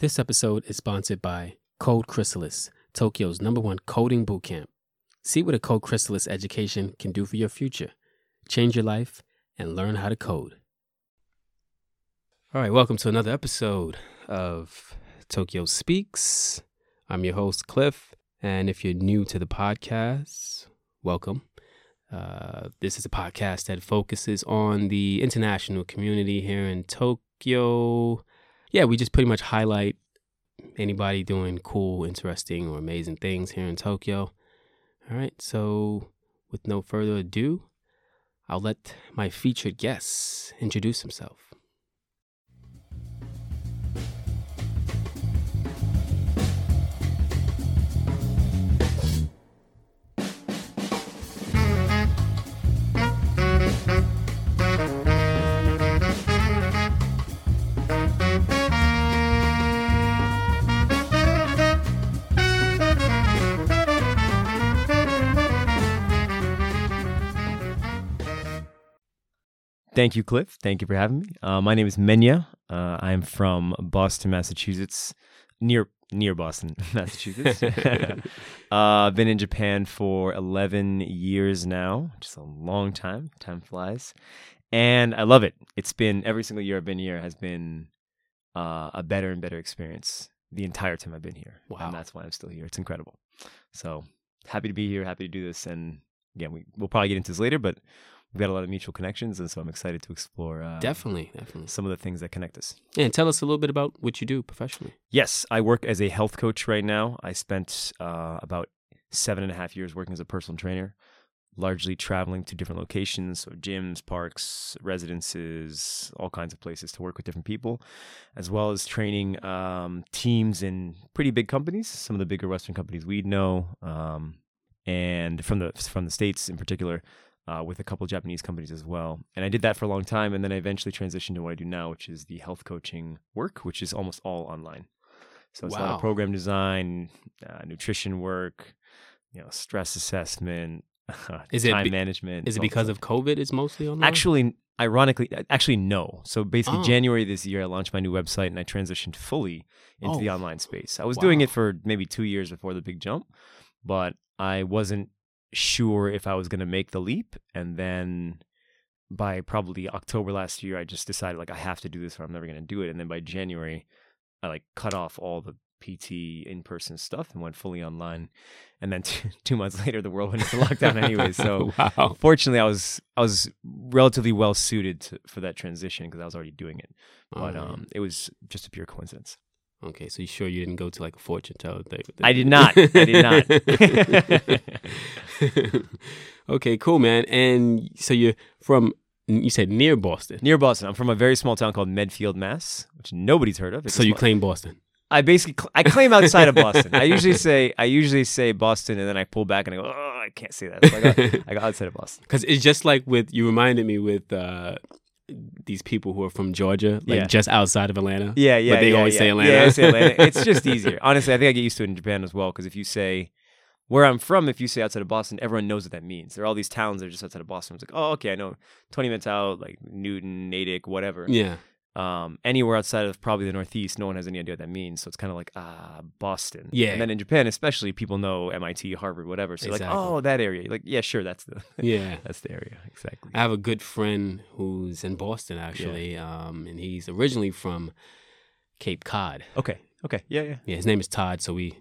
[0.00, 4.66] This episode is sponsored by Code Chrysalis, Tokyo's number one coding bootcamp.
[5.24, 7.90] See what a Code Chrysalis education can do for your future.
[8.46, 9.24] Change your life
[9.58, 10.54] and learn how to code.
[12.54, 13.96] All right, welcome to another episode
[14.28, 14.96] of
[15.28, 16.62] Tokyo Speaks.
[17.08, 18.14] I'm your host, Cliff.
[18.40, 20.68] And if you're new to the podcast,
[21.02, 21.42] welcome.
[22.12, 28.22] Uh, this is a podcast that focuses on the international community here in Tokyo.
[28.70, 29.96] Yeah, we just pretty much highlight
[30.76, 34.32] anybody doing cool, interesting, or amazing things here in Tokyo.
[35.10, 36.08] All right, so
[36.50, 37.62] with no further ado,
[38.48, 41.54] I'll let my featured guest introduce himself.
[69.98, 70.56] Thank you, Cliff.
[70.62, 71.30] Thank you for having me.
[71.42, 72.46] Uh, my name is Menya.
[72.70, 75.12] Uh, I'm from Boston, Massachusetts,
[75.60, 77.60] near near Boston, Massachusetts.
[78.70, 83.32] uh, been in Japan for 11 years now, just a long time.
[83.40, 84.14] Time flies,
[84.70, 85.56] and I love it.
[85.74, 87.88] It's been every single year I've been here has been
[88.54, 91.60] uh, a better and better experience the entire time I've been here.
[91.68, 91.78] Wow.
[91.86, 92.66] and that's why I'm still here.
[92.66, 93.18] It's incredible.
[93.72, 94.04] So
[94.46, 95.04] happy to be here.
[95.04, 95.98] Happy to do this, and
[96.36, 97.78] again, we we'll probably get into this later, but
[98.32, 101.30] we've got a lot of mutual connections, and so I'm excited to explore uh, Definitely,
[101.36, 101.66] definitely.
[101.68, 102.76] some of the things that connect us.
[102.94, 104.94] Yeah, and tell us a little bit about what you do professionally.
[105.10, 107.18] Yes, I work as a health coach right now.
[107.22, 108.68] I spent uh, about
[109.10, 110.94] seven and a half years working as a personal trainer,
[111.56, 117.16] largely traveling to different locations, so gyms, parks, residences, all kinds of places to work
[117.16, 117.80] with different people,
[118.36, 122.74] as well as training um, teams in pretty big companies, some of the bigger Western
[122.74, 124.36] companies we'd know, um,
[124.86, 127.02] and from the from the states in particular.
[127.50, 129.20] Uh, with a couple Japanese companies as well.
[129.34, 130.34] And I did that for a long time.
[130.34, 133.18] And then I eventually transitioned to what I do now, which is the health coaching
[133.34, 134.84] work, which is almost all online.
[135.54, 137.08] So it's a lot of program design,
[137.48, 138.74] uh, nutrition work,
[139.32, 140.84] you know, stress assessment,
[141.50, 142.46] Is it time be- management.
[142.48, 143.38] Is it because of COVID?
[143.38, 144.06] It's mostly online.
[144.06, 146.20] Actually, ironically, actually no.
[146.26, 146.84] So basically, Oh.
[146.84, 149.64] January this year, I launched my new website and I transitioned fully
[150.02, 150.20] into Oh.
[150.20, 151.00] the online space.
[151.00, 153.24] I was doing it for maybe two years before the big jump,
[153.82, 155.08] but I wasn't
[155.52, 157.36] sure if I was going to make the leap.
[157.54, 158.40] And then
[159.10, 162.24] by probably October last year, I just decided like I have to do this or
[162.24, 162.90] I'm never going to do it.
[162.90, 163.86] And then by January,
[164.42, 168.28] I like cut off all the PT in person stuff and went fully online.
[168.80, 171.32] And then two, two months later, the world went into lockdown anyway.
[171.38, 172.16] So wow.
[172.18, 176.34] fortunately, I was I was relatively well suited to, for that transition because I was
[176.34, 176.90] already doing it.
[177.30, 177.56] But Alright.
[177.56, 179.36] um, it was just a pure coincidence.
[179.84, 181.82] Okay, so you sure you didn't go to like a fortune teller?
[181.84, 182.02] Thing?
[182.22, 182.76] I did not.
[182.76, 184.60] I did not.
[186.48, 187.24] okay, cool, man.
[187.26, 188.92] And so you're from
[189.28, 190.40] you said near Boston.
[190.42, 193.86] Near Boston, I'm from a very small town called Medfield, Mass, which nobody's heard of.
[193.86, 194.80] It's so you small- claim Boston.
[195.10, 196.94] I basically cl- I claim outside of Boston.
[196.94, 199.84] I usually say I usually say Boston, and then I pull back and I go,
[199.86, 200.84] oh, I can't say that.
[200.84, 201.18] So I, got,
[201.48, 202.24] I got outside of Boston.
[202.28, 204.76] Because it's just like with you reminded me with uh,
[205.28, 207.26] these people who are from Georgia, like Yeah.
[207.26, 208.32] just outside of Atlanta.
[208.36, 208.74] Yeah, yeah.
[208.74, 209.18] But they yeah, always yeah.
[209.18, 209.50] say Atlanta.
[209.52, 210.22] Yeah, I say Atlanta.
[210.22, 210.98] It's just easier.
[211.02, 212.50] Honestly, I think I get used to it in Japan as well.
[212.50, 213.30] Because if you say
[213.88, 216.34] where I'm from, if you say outside of Boston, everyone knows what that means.
[216.34, 217.74] There are all these towns that are just outside of Boston.
[217.76, 218.56] It's like, oh, okay, I know
[218.92, 221.26] 20 minutes out, like Newton, Natick, whatever.
[221.28, 221.56] Yeah.
[221.98, 225.00] Um, anywhere outside of probably the Northeast, no one has any idea what that means.
[225.02, 226.68] So it's kind of like, ah, Boston.
[226.70, 226.90] Yeah.
[226.90, 229.56] And then in Japan, especially, people know MIT, Harvard, whatever.
[229.56, 229.88] So Exactly.
[229.88, 230.70] like, oh, that area.
[230.70, 232.18] Like, yeah, sure, that's the Yeah.
[232.24, 233.32] that's the area exactly.
[233.34, 237.90] I have a good friend who's in Boston actually, um, and he's originally from
[238.78, 239.42] Cape Cod.
[239.56, 239.78] Okay.
[240.04, 240.22] Okay.
[240.28, 240.42] Yeah.
[240.42, 240.56] Yeah.
[240.66, 241.78] Yeah, his name is Todd, so we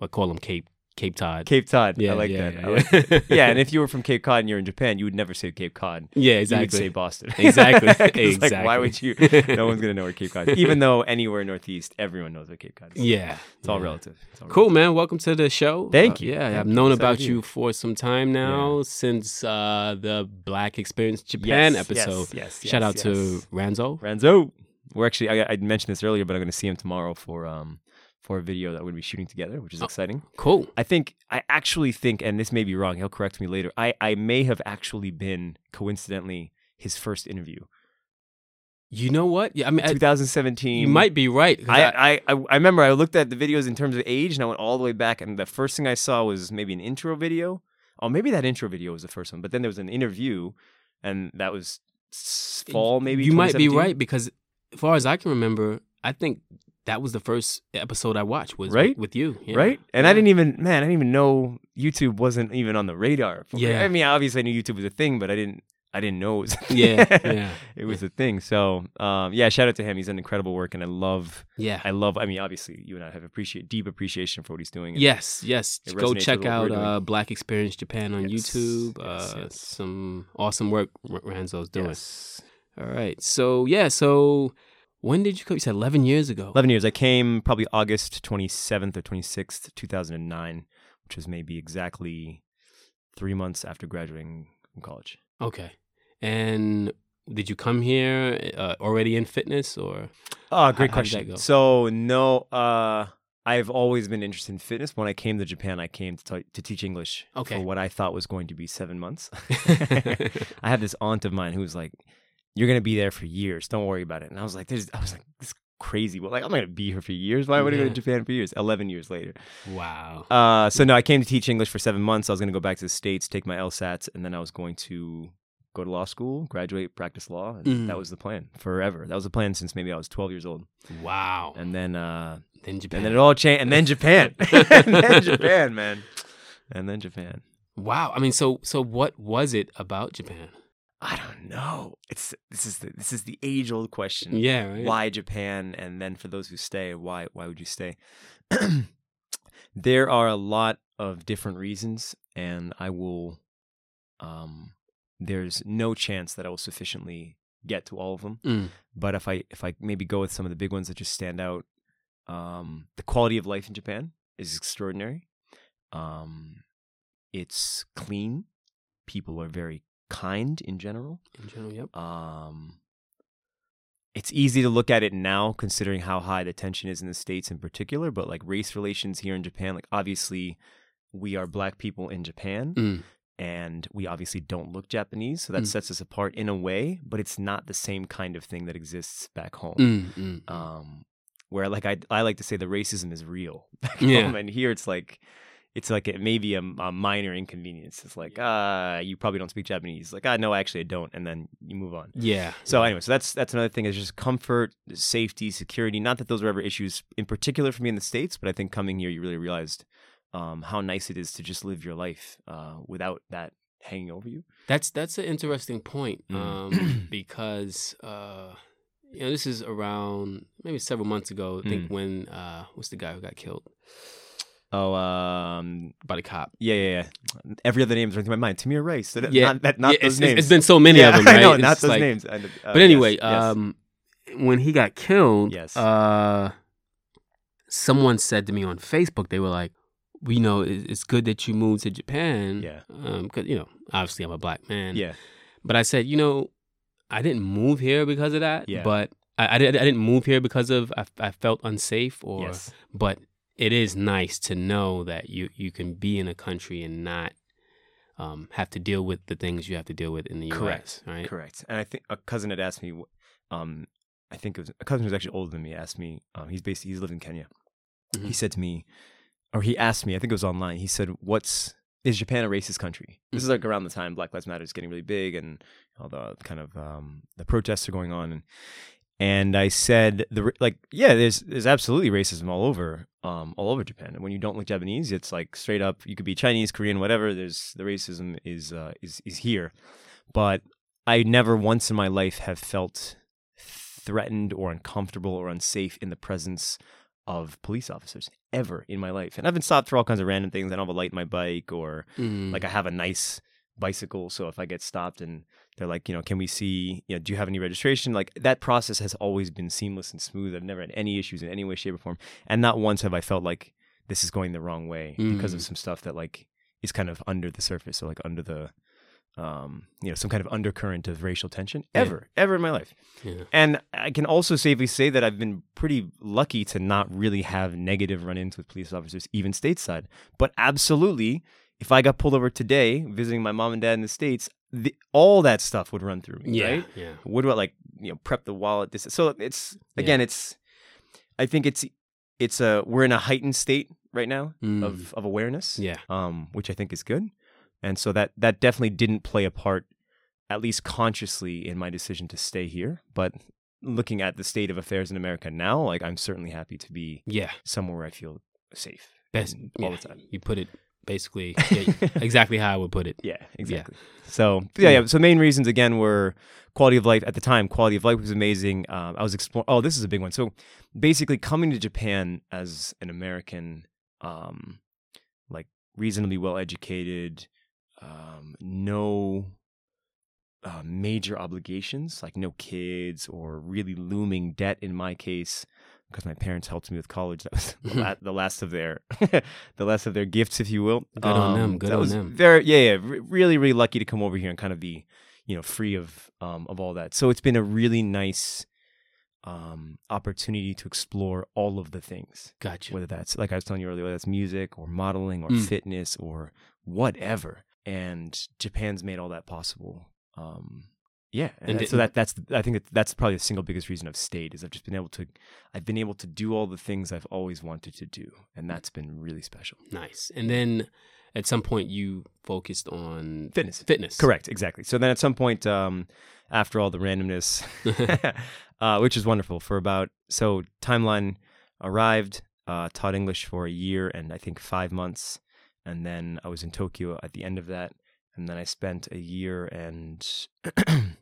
[0.00, 1.46] we call him Cape Cape Todd.
[1.46, 1.96] Cape Cod.
[1.98, 2.54] Yeah, I like yeah, that.
[2.60, 3.24] yeah, I like that.
[3.30, 5.32] yeah, and if you were from Cape Cod and you're in Japan, you would never
[5.34, 6.08] say Cape Cod.
[6.14, 6.56] yeah, exactly.
[6.56, 6.78] You would exactly.
[6.78, 7.34] say Boston.
[7.38, 8.22] Exactly.
[8.22, 9.14] it's Like, why would you?
[9.48, 10.58] No one's gonna know where Cape Cod is.
[10.58, 13.02] Even though anywhere northeast, everyone knows where Cape Cod is.
[13.02, 14.16] yeah, It's all relative.
[14.32, 14.94] It's all Cool, man.
[14.94, 15.88] Welcome to the show.
[15.90, 16.32] Thank Uh, you.
[16.32, 16.74] yeah, Thank I've you.
[16.74, 21.90] known about you for some time now, since uh, the Black Experience Japan Yes, yes,
[22.06, 22.34] episode.
[22.36, 22.60] Yes.
[22.62, 23.42] Shout yes, out to.
[23.52, 23.98] Ranzo.
[24.00, 24.50] Ranzo.
[24.94, 25.30] We're actually.
[25.30, 27.78] I, I mentioned this earlier, but I'm going to see him tomorrow for um
[28.22, 29.84] for a video that we're going to be shooting together, which is Oh.
[29.84, 30.22] exciting.
[30.36, 30.66] Cool.
[30.76, 32.96] I think I actually think, and this may be wrong.
[32.96, 33.72] He'll correct me later.
[33.76, 37.60] I I may have actually been coincidentally his first interview.
[38.94, 39.56] You know what?
[39.56, 40.80] Yeah, I mean, I- 2017.
[40.82, 41.58] you might be right.
[41.68, 44.42] I, I, I I remember I looked at the videos in terms of age and
[44.42, 46.80] I went all the way back and the first thing I saw was maybe an
[46.80, 47.62] intro video.
[48.00, 50.52] Oh, maybe that intro video was the first one, but then there was an interview
[51.02, 51.80] and that was
[52.70, 53.24] fall maybe.
[53.24, 54.28] you might be right because,
[54.72, 56.40] as far as I can remember, I think
[56.86, 58.96] that was the first episode I watched was Right?
[58.98, 59.38] with, you.
[59.44, 59.56] Yeah.
[59.56, 59.80] right?
[59.94, 63.44] And I didn't even, man, I didn't even know YouTube wasn't even on the radar.
[63.48, 63.68] for me.
[63.68, 63.82] Yeah.
[63.84, 65.62] I mean, obviously I knew YouTube was a thing, but I didn't,
[65.94, 66.54] I didn't know it was.
[66.54, 67.36] A Yeah, thing.
[67.36, 68.40] yeah, it was a thing.
[68.40, 69.98] So, um, yeah, shout out to him.
[69.98, 71.82] He's done incredible work, and I love, yeah.
[71.84, 72.16] I love.
[72.16, 74.96] I mean, obviously, you and I have appreciate deep appreciation for what he's doing.
[74.96, 75.80] Yes, yes.
[75.94, 78.96] Go check out uh, Black Experience Japan on Yes, YouTube.
[78.98, 79.60] yes, uh, yes.
[79.60, 81.94] Some awesome work Ranzo's doing.
[82.80, 83.20] All right.
[83.22, 83.88] So yeah.
[83.88, 84.54] So
[85.02, 85.56] when did you come?
[85.56, 86.50] You said eleven years ago.
[86.54, 86.84] 11 years.
[86.84, 90.64] I came probably August 27th or 26th, 2009,
[91.04, 92.42] which was maybe exactly
[93.16, 95.18] three months after graduating from college.
[95.40, 95.72] Okay.
[96.22, 96.92] And
[97.32, 100.08] did you come here uh, already in fitness or?
[100.50, 101.28] Oh, How- great how question.
[101.28, 101.34] go?
[101.36, 103.06] So, no, uh,
[103.44, 104.96] I've always been interested in fitness.
[104.96, 107.56] When I came to Japan, I came to, t- to teach English Okay.
[107.56, 109.30] for what I thought was going to be seven months.
[110.62, 111.92] I had this aunt of mine who was like,
[112.54, 113.68] "You're gonna be there for years.
[113.68, 116.20] Don't worry about it." And I was like, "There's," I was like, "This is crazy.
[116.20, 117.48] Well, like I'm not gonna be here for years.
[117.48, 117.88] Why would I go Yeah.
[117.88, 118.52] to Japan for years?
[118.54, 119.34] Eleven years later."
[119.68, 120.24] wow.
[120.30, 122.28] Uh, so no, I came to teach English for seven months.
[122.30, 124.38] I was going to go back to the states, take my LSATs, and then I
[124.40, 125.30] was going to
[125.74, 127.86] go to law school, graduate, practice law, and Mhm.
[127.86, 129.06] that was the plan forever.
[129.08, 130.66] That was the plan since maybe I was 12 years old.
[131.02, 131.54] Wow.
[131.56, 132.98] And then, uh, then Japan.
[132.98, 133.62] and then it all changed.
[133.62, 136.02] And then Japan, and then Japan, man,
[136.70, 137.40] and then Japan.
[137.74, 138.12] wow.
[138.14, 140.50] I mean, so so what was it about Japan?
[141.02, 141.98] I don't know.
[142.08, 144.36] It's this is the, this is the age old question.
[144.36, 144.68] Yeah.
[144.68, 144.84] Right.
[144.84, 147.96] why Japan, and then for those who stay, why why would you stay?
[149.74, 153.40] there are a lot of different reasons, and I will.
[154.20, 154.74] Um,
[155.18, 158.38] there's no chance that I will sufficiently get to all of them.
[158.44, 158.68] Mm.
[158.94, 161.12] But if I if I maybe go with some of the big ones that just
[161.12, 161.64] stand out,
[162.28, 165.26] um, the quality of life in Japan is extraordinary.
[165.92, 166.62] Um,
[167.32, 168.44] it's clean.
[169.06, 169.82] People are very
[170.12, 171.20] kind in general.
[171.42, 171.96] In general, yep.
[171.96, 172.78] Um,
[174.14, 177.14] it's easy to look at it now, considering how high the tension is in the
[177.14, 178.10] states in particular.
[178.10, 180.58] But like race relations here in Japan, like obviously
[181.12, 183.02] we are black people in Japan, Mm.
[183.38, 185.66] and we obviously don't look Japanese, so that Mm.
[185.66, 187.00] sets us apart in a way.
[187.04, 189.76] But it's not the same kind of thing that exists back home.
[189.78, 190.50] Mm, mm, mm.
[190.54, 191.04] Um,
[191.48, 194.22] where like I I like to say the racism is real back Yeah.
[194.22, 195.20] home, and here it's like.
[195.74, 198.04] It's like it may be a, a minor inconvenience.
[198.04, 200.12] It's like, ah, you probably don't speak Japanese.
[200.12, 202.12] Like, ah, no, actually, I don't, and then you move on.
[202.14, 202.52] yeah.
[202.64, 205.98] So anyway, so that's that's another thing is just comfort, safety, security.
[205.98, 208.52] Not that those are ever issues in particular for me in the states, but I
[208.52, 209.84] think coming here, you really realized
[210.34, 213.52] um, how nice it is to just live your life uh, without that
[213.82, 214.44] hanging over you.
[214.66, 216.36] That's that's an interesting point Mm.
[216.36, 218.52] um, because uh,
[219.10, 221.62] you know this is around maybe several months ago.
[221.64, 221.90] I think Mm.
[221.90, 223.64] when uh, what's the guy who got killed
[224.72, 226.50] Oh, um, by the cop?
[226.58, 226.90] yeah, yeah,
[227.44, 227.54] yeah.
[227.64, 228.58] Every other name is running through my mind.
[228.58, 229.12] Tamir Rice.
[229.12, 229.52] That- Yeah.
[229.52, 230.38] not, that, not Yeah, those it's, names.
[230.38, 231.36] it's been so many yeah, of them, right?
[231.36, 232.24] I know, It's not those like- names.
[232.24, 233.42] Uh, But anyway, yes, yes.
[233.42, 233.76] um,
[234.38, 235.76] when he got killed, Yes.
[235.76, 236.52] uh,
[237.68, 239.72] someone said to me on Facebook, they were like,
[240.22, 242.80] "We know it's good that you moved to Japan, Yeah.
[243.22, 245.12] because you know, obviously I'm a black man, yeah,
[245.64, 246.50] But I said, you know,
[247.10, 248.68] I didn't move here because of that.
[248.68, 248.82] Yeah.
[248.82, 252.42] But I, I, I didn't move here because of I, I felt unsafe or.
[252.46, 253.18] yes, But
[253.62, 257.32] it is nice to know that you you can be in a country and not
[258.18, 260.58] um, have to deal with the things you have to deal with in the U.S.
[260.58, 261.02] Correct.
[261.06, 261.28] Right.
[261.28, 261.64] correct.
[261.68, 262.92] And I think a cousin had asked me,
[263.50, 263.86] um,
[264.30, 266.22] I think it was a cousin who's actually older than me asked me.
[266.34, 267.46] Um, he's based, he's lived in Kenya.
[268.16, 268.26] Mhm.
[268.26, 268.84] He said to me,
[269.54, 270.78] or he asked me, I think it was online.
[270.78, 274.32] He said, "What's is Japan a racist country?" This is like around the time Black
[274.34, 275.62] Lives Matter is getting really big, and
[275.98, 278.42] all the kind of um, the protests are going on, and
[279.22, 283.84] and I said, the like, yeah, there's there's absolutely racism all over, um, all over
[283.84, 284.10] Japan.
[284.14, 285.96] And when you don't look Japanese, it's like straight up.
[286.04, 287.32] You could be Chinese, Korean, whatever.
[287.34, 289.72] There's the racism is uh, is is here,
[290.32, 290.60] but
[291.06, 293.16] I never once in my life have felt
[294.04, 296.78] threatened or uncomfortable or unsafe in the presence
[297.26, 299.38] of police officers ever in my life.
[299.38, 300.72] And I've been stopped for all kinds of random things.
[300.72, 302.52] I don't have a light in my bike or Mm.
[302.52, 303.40] like I have a nice
[303.78, 304.30] bicycle.
[304.30, 305.44] So if I get stopped and
[305.76, 308.12] they're like, you know, can we see, you know, do you have any registration?
[308.12, 310.54] Like that process has always been seamless and smooth.
[310.54, 312.18] I've never had any issues in any way, shape, or form.
[312.46, 313.72] And not once have I felt like
[314.08, 315.64] this is going the wrong way because of Mm.
[315.64, 316.46] some stuff that like
[316.82, 318.02] is kind of under the surface.
[318.02, 318.70] or like under the,
[319.38, 322.02] um, you know, some kind of undercurrent of racial tension Yeah.
[322.02, 322.92] ever, ever in my life.
[323.24, 323.44] yeah.
[323.52, 327.74] And I can also safely say that I've been pretty lucky to not really have
[327.74, 330.04] negative run ins with police officers, even stateside.
[330.36, 331.42] But absolutely,
[331.82, 334.94] if I got pulled over today visiting my mom and dad in the States, the,
[335.12, 336.68] all that stuff would run through me, Yeah.
[336.70, 336.84] right?
[336.94, 337.12] Yeah.
[337.24, 338.92] What about like, you know, prep the wallet?
[338.92, 340.56] This, so it's, again, it's,
[341.38, 341.84] I think it's,
[342.38, 344.84] it's a, we're in a heightened state right now Mm.
[344.84, 345.96] of, of awareness Yeah.
[346.08, 347.24] um, which I think is good.
[347.82, 349.86] And so that that definitely didn't play a part,
[350.48, 353.02] at least consciously, in my decision to stay here.
[353.12, 353.32] But
[353.82, 357.24] looking at the state of affairs in America now, like I'm certainly happy to be
[357.26, 357.50] Yeah.
[357.64, 358.40] somewhere where I feel
[358.72, 360.20] safe Best all yeah, the time.
[360.30, 360.68] You put it
[361.06, 361.84] basically yeah,
[362.16, 363.16] exactly how I would put it.
[363.22, 363.96] Yeah, exactly.
[364.24, 365.06] So yeah, yeah.
[365.06, 366.34] So main reasons again were
[366.74, 367.68] quality of life at the time.
[367.68, 368.86] Quality of life was amazing.
[368.88, 369.66] Um, I was exploring.
[369.68, 370.32] Oh, this is a big one.
[370.32, 370.52] So
[370.98, 373.86] basically, coming to Japan as an American,
[374.20, 374.78] um,
[375.50, 375.66] like
[375.96, 377.46] reasonably well educated,
[378.00, 379.46] um, no
[380.64, 385.66] uh, major obligations, like no kids or really looming debt in my case.
[386.12, 389.00] Because my parents helped me with college, that was the, la- the last of their,
[389.20, 391.00] the last of their gifts, if you will.
[391.20, 392.30] Good on them, good that on was them.
[392.30, 392.98] Very, yeah, yeah.
[393.02, 395.06] re- really, really lucky to come over here and kind of be,
[395.46, 397.14] you know, free of um, of all that.
[397.14, 398.64] So it's been a really nice
[399.44, 402.94] um, opportunity to explore all of the things Gotcha.
[402.94, 405.66] whether that's like I was telling you earlier, whether that's music or modeling or Mm.
[405.68, 406.52] fitness or
[406.84, 407.64] whatever.
[407.84, 410.08] And Japan's made all that possible.
[410.38, 410.84] Um,
[411.32, 414.06] yeah, and, And so that that's I think that that's probably the single biggest reason
[414.06, 415.26] I've stayed is I've just been able to
[415.74, 418.90] I've been able to do all the things I've always wanted to do, and that's
[418.90, 419.78] been really special.
[419.90, 420.30] Nice.
[420.36, 420.88] And then
[421.34, 424.16] at some point you focused on Fitness, fitness.
[424.18, 424.84] correct, exactly.
[424.84, 426.06] So then at some point, um,
[426.50, 427.64] after all the randomness,
[428.80, 431.36] uh, which is wonderful for about so timeline
[431.80, 435.40] arrived uh, taught english for a year and i think five months
[435.84, 437.92] and then i was in tokyo at the end of that
[438.36, 440.46] and then i spent a year and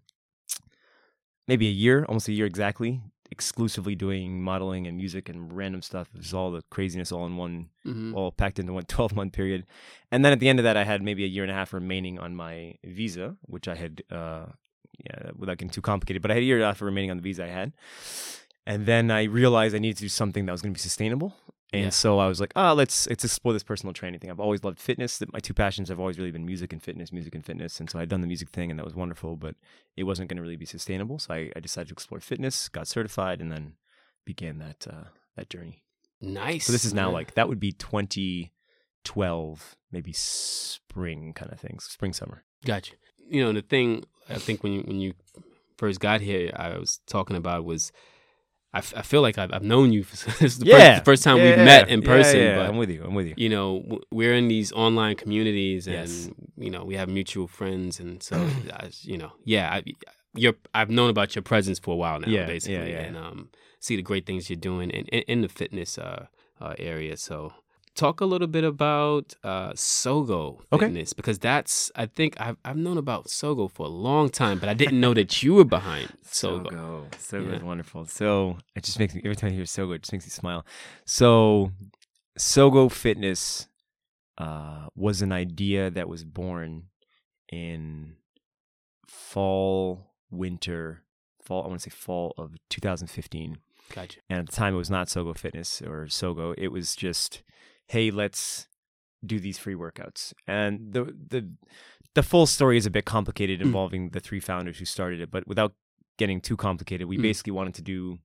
[1.50, 2.92] maybe a year almost a year exactly
[3.37, 7.35] exclusively doing modeling and music and random stuff it was all the craziness all in
[7.47, 7.54] one
[7.87, 8.14] Mhm.
[8.16, 9.61] all packed into one 12 month period.
[10.12, 11.71] And then at the end of that, I had maybe a year and a half
[11.80, 12.54] remaining on my
[13.00, 14.47] visa, which I had, uh,
[15.07, 17.16] yeah, without getting too complicated, but I had a year and a half remaining on
[17.21, 17.73] the visa I had.
[18.71, 21.30] And then I realized I needed to do something that was going to be sustainable.
[21.73, 21.89] And Yeah.
[21.91, 24.31] so I was like, oh, let's let's explore this personal training thing.
[24.31, 25.19] I've always loved fitness.
[25.19, 27.79] That My two passions have always really been music and fitness, music and fitness.
[27.79, 29.55] And so I'd done the music thing, and that was wonderful, but
[29.97, 31.19] it wasn't going to really be sustainable.
[31.21, 33.75] So I, I decided to explore fitness, got certified, and then
[34.25, 35.05] began that uh,
[35.37, 35.83] that journey.
[36.21, 36.67] Nice.
[36.67, 37.73] So this is now like that would be
[39.05, 42.45] 2012, maybe spring kind of things, spring summer.
[42.65, 42.95] Gotcha.
[43.29, 45.15] You know, the thing I think when you when you
[45.79, 47.93] first got here, I was talking about was
[48.73, 50.05] I, f- I feel like I've, I've known you.
[50.05, 52.39] For, this is the first, the first time we've Yeah, met in person.
[52.41, 53.03] yeah, but I'm with you.
[53.05, 53.35] I'm with you.
[53.37, 56.31] you know, we're in these online communities, and Yes.
[56.57, 58.37] you know, we have mutual friends, and so
[58.73, 59.83] I, you know, yeah, I,
[60.35, 62.99] you're I've known about your presence for a while now, Yeah, yeah, basically, yeah.
[63.00, 63.49] and um,
[63.81, 66.27] see the great things you're doing in, in, in the fitness uh,
[66.61, 67.17] uh, area.
[67.17, 67.53] So,
[67.94, 70.87] talk a little bit about uh, Sogo Okay.
[70.87, 74.68] Fitness because that's I think I've I've known about Sogo for a long time, but
[74.68, 76.70] I didn't know that you were behind Sogo.
[76.70, 77.11] Sogo.
[77.12, 77.56] Sogo Yeah.
[77.56, 78.06] is wonderful.
[78.06, 80.64] So it just makes me every time I hear Sogo, it just makes me smile.
[81.04, 81.73] So
[82.38, 83.68] Sogo Fitness
[84.38, 86.85] uh, was an idea that was born
[87.52, 88.14] in
[89.06, 91.02] fall, winter,
[91.42, 91.64] fall.
[91.64, 93.59] I want to say fall of 2015.
[93.94, 94.20] Gotcha.
[94.30, 96.54] And at the time, it was not Sogo Fitness or Sogo.
[96.56, 97.42] It was just,
[97.94, 98.68] hey, let's
[99.32, 100.23] do these free workouts.
[100.47, 101.40] And the the
[102.14, 103.66] the full story is a bit complicated, Mm.
[103.68, 105.30] involving the three founders who started it.
[105.30, 105.73] But without
[106.20, 107.23] getting too complicated, we Mm.
[107.28, 108.18] basically wanted to do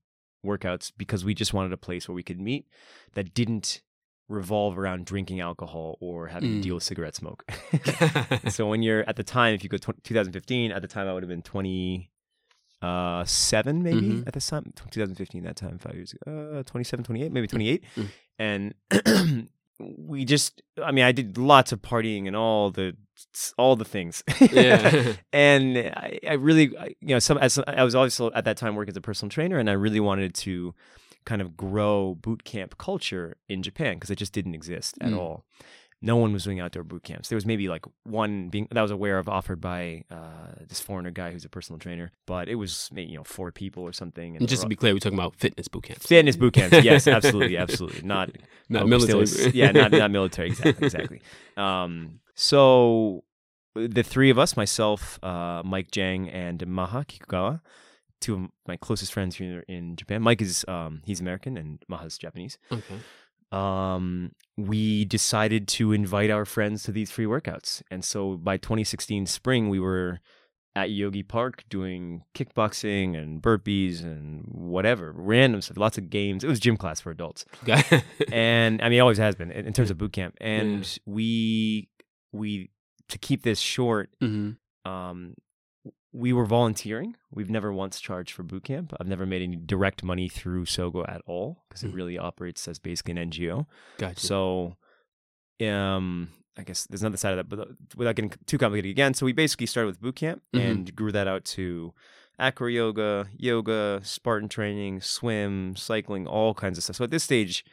[0.45, 2.63] workouts because we just wanted a place where we could meet
[3.15, 3.81] that didn't
[4.27, 6.62] revolve around drinking alcohol or having to Mm.
[6.67, 7.41] deal with cigarette smoke.
[8.55, 11.13] so when you're at the time, if you go tw 2015, at the time I
[11.13, 12.10] would have been 20
[12.81, 14.27] uh seven maybe Mhm.
[14.27, 18.07] at the time 2015 that time five years ago uh 27 28 maybe 28 Mm.
[18.38, 18.74] and
[19.79, 22.96] we just i mean i did lots of partying and all the
[23.58, 25.13] all the things Yeah.
[25.34, 28.75] and I, I really I- you know some as i was also at that time
[28.75, 30.74] working as a personal trainer and i really wanted to
[31.25, 35.17] kind of grow boot camp culture in japan because it just didn't exist at Mm.
[35.20, 35.44] all
[36.06, 37.30] no one was doing outdoor boot camps.
[37.30, 40.80] There was maybe like one being that I was aware of offered by uh, this
[40.80, 43.92] foreigner guy who's a personal trainer, but it was maybe, you know four people or
[43.92, 44.38] something.
[44.38, 46.84] And just to be clear, we're talking about fitness boot camps, fitness boot camps.
[46.84, 48.04] Yes, absolutely, absolutely.
[48.04, 48.30] Not
[48.70, 49.26] not military.
[49.26, 50.50] Still yeah, not not military.
[50.50, 51.22] Exactly, exactly.
[51.58, 53.24] Um, so
[53.76, 57.62] the three of us, myself, uh, Mike Jang, and Maha Kikugawa,
[58.22, 60.22] two of my closest friends here in Japan.
[60.22, 62.60] Mike is um, he's American and Maha's Japanese.
[62.72, 62.96] okay.
[63.52, 69.25] Um, we decided to invite our friends to these free workouts, and so by 2016
[69.25, 70.20] spring, we were
[70.78, 76.44] at Yoyogi Park doing kickboxing and burpees and whatever random stuff, lots of games.
[76.44, 77.46] It was gym class for adults
[78.32, 80.36] and I mean, it always has been in terms of boot camp.
[80.42, 81.88] And we
[82.34, 82.72] we
[83.08, 84.58] to keep this short, Mhm.
[84.84, 85.36] um,
[86.15, 87.15] we were volunteering.
[87.31, 88.93] We've never once charged for boot camp.
[89.00, 91.95] I've never made any direct money through Sogo at all because it Mhm.
[91.95, 93.67] really operates as basically an NGO.
[93.98, 94.19] Gotcha.
[94.19, 94.77] So,
[95.62, 99.13] um, I guess there's another side of that, but uh, without getting too complicated again,
[99.13, 100.60] so we basically started with boot camp Mhm.
[100.60, 101.93] and grew that out to
[102.39, 106.95] acro yoga, yoga, Spartan training, swim, cycling, all kinds of stuff.
[106.98, 107.65] So at this stage,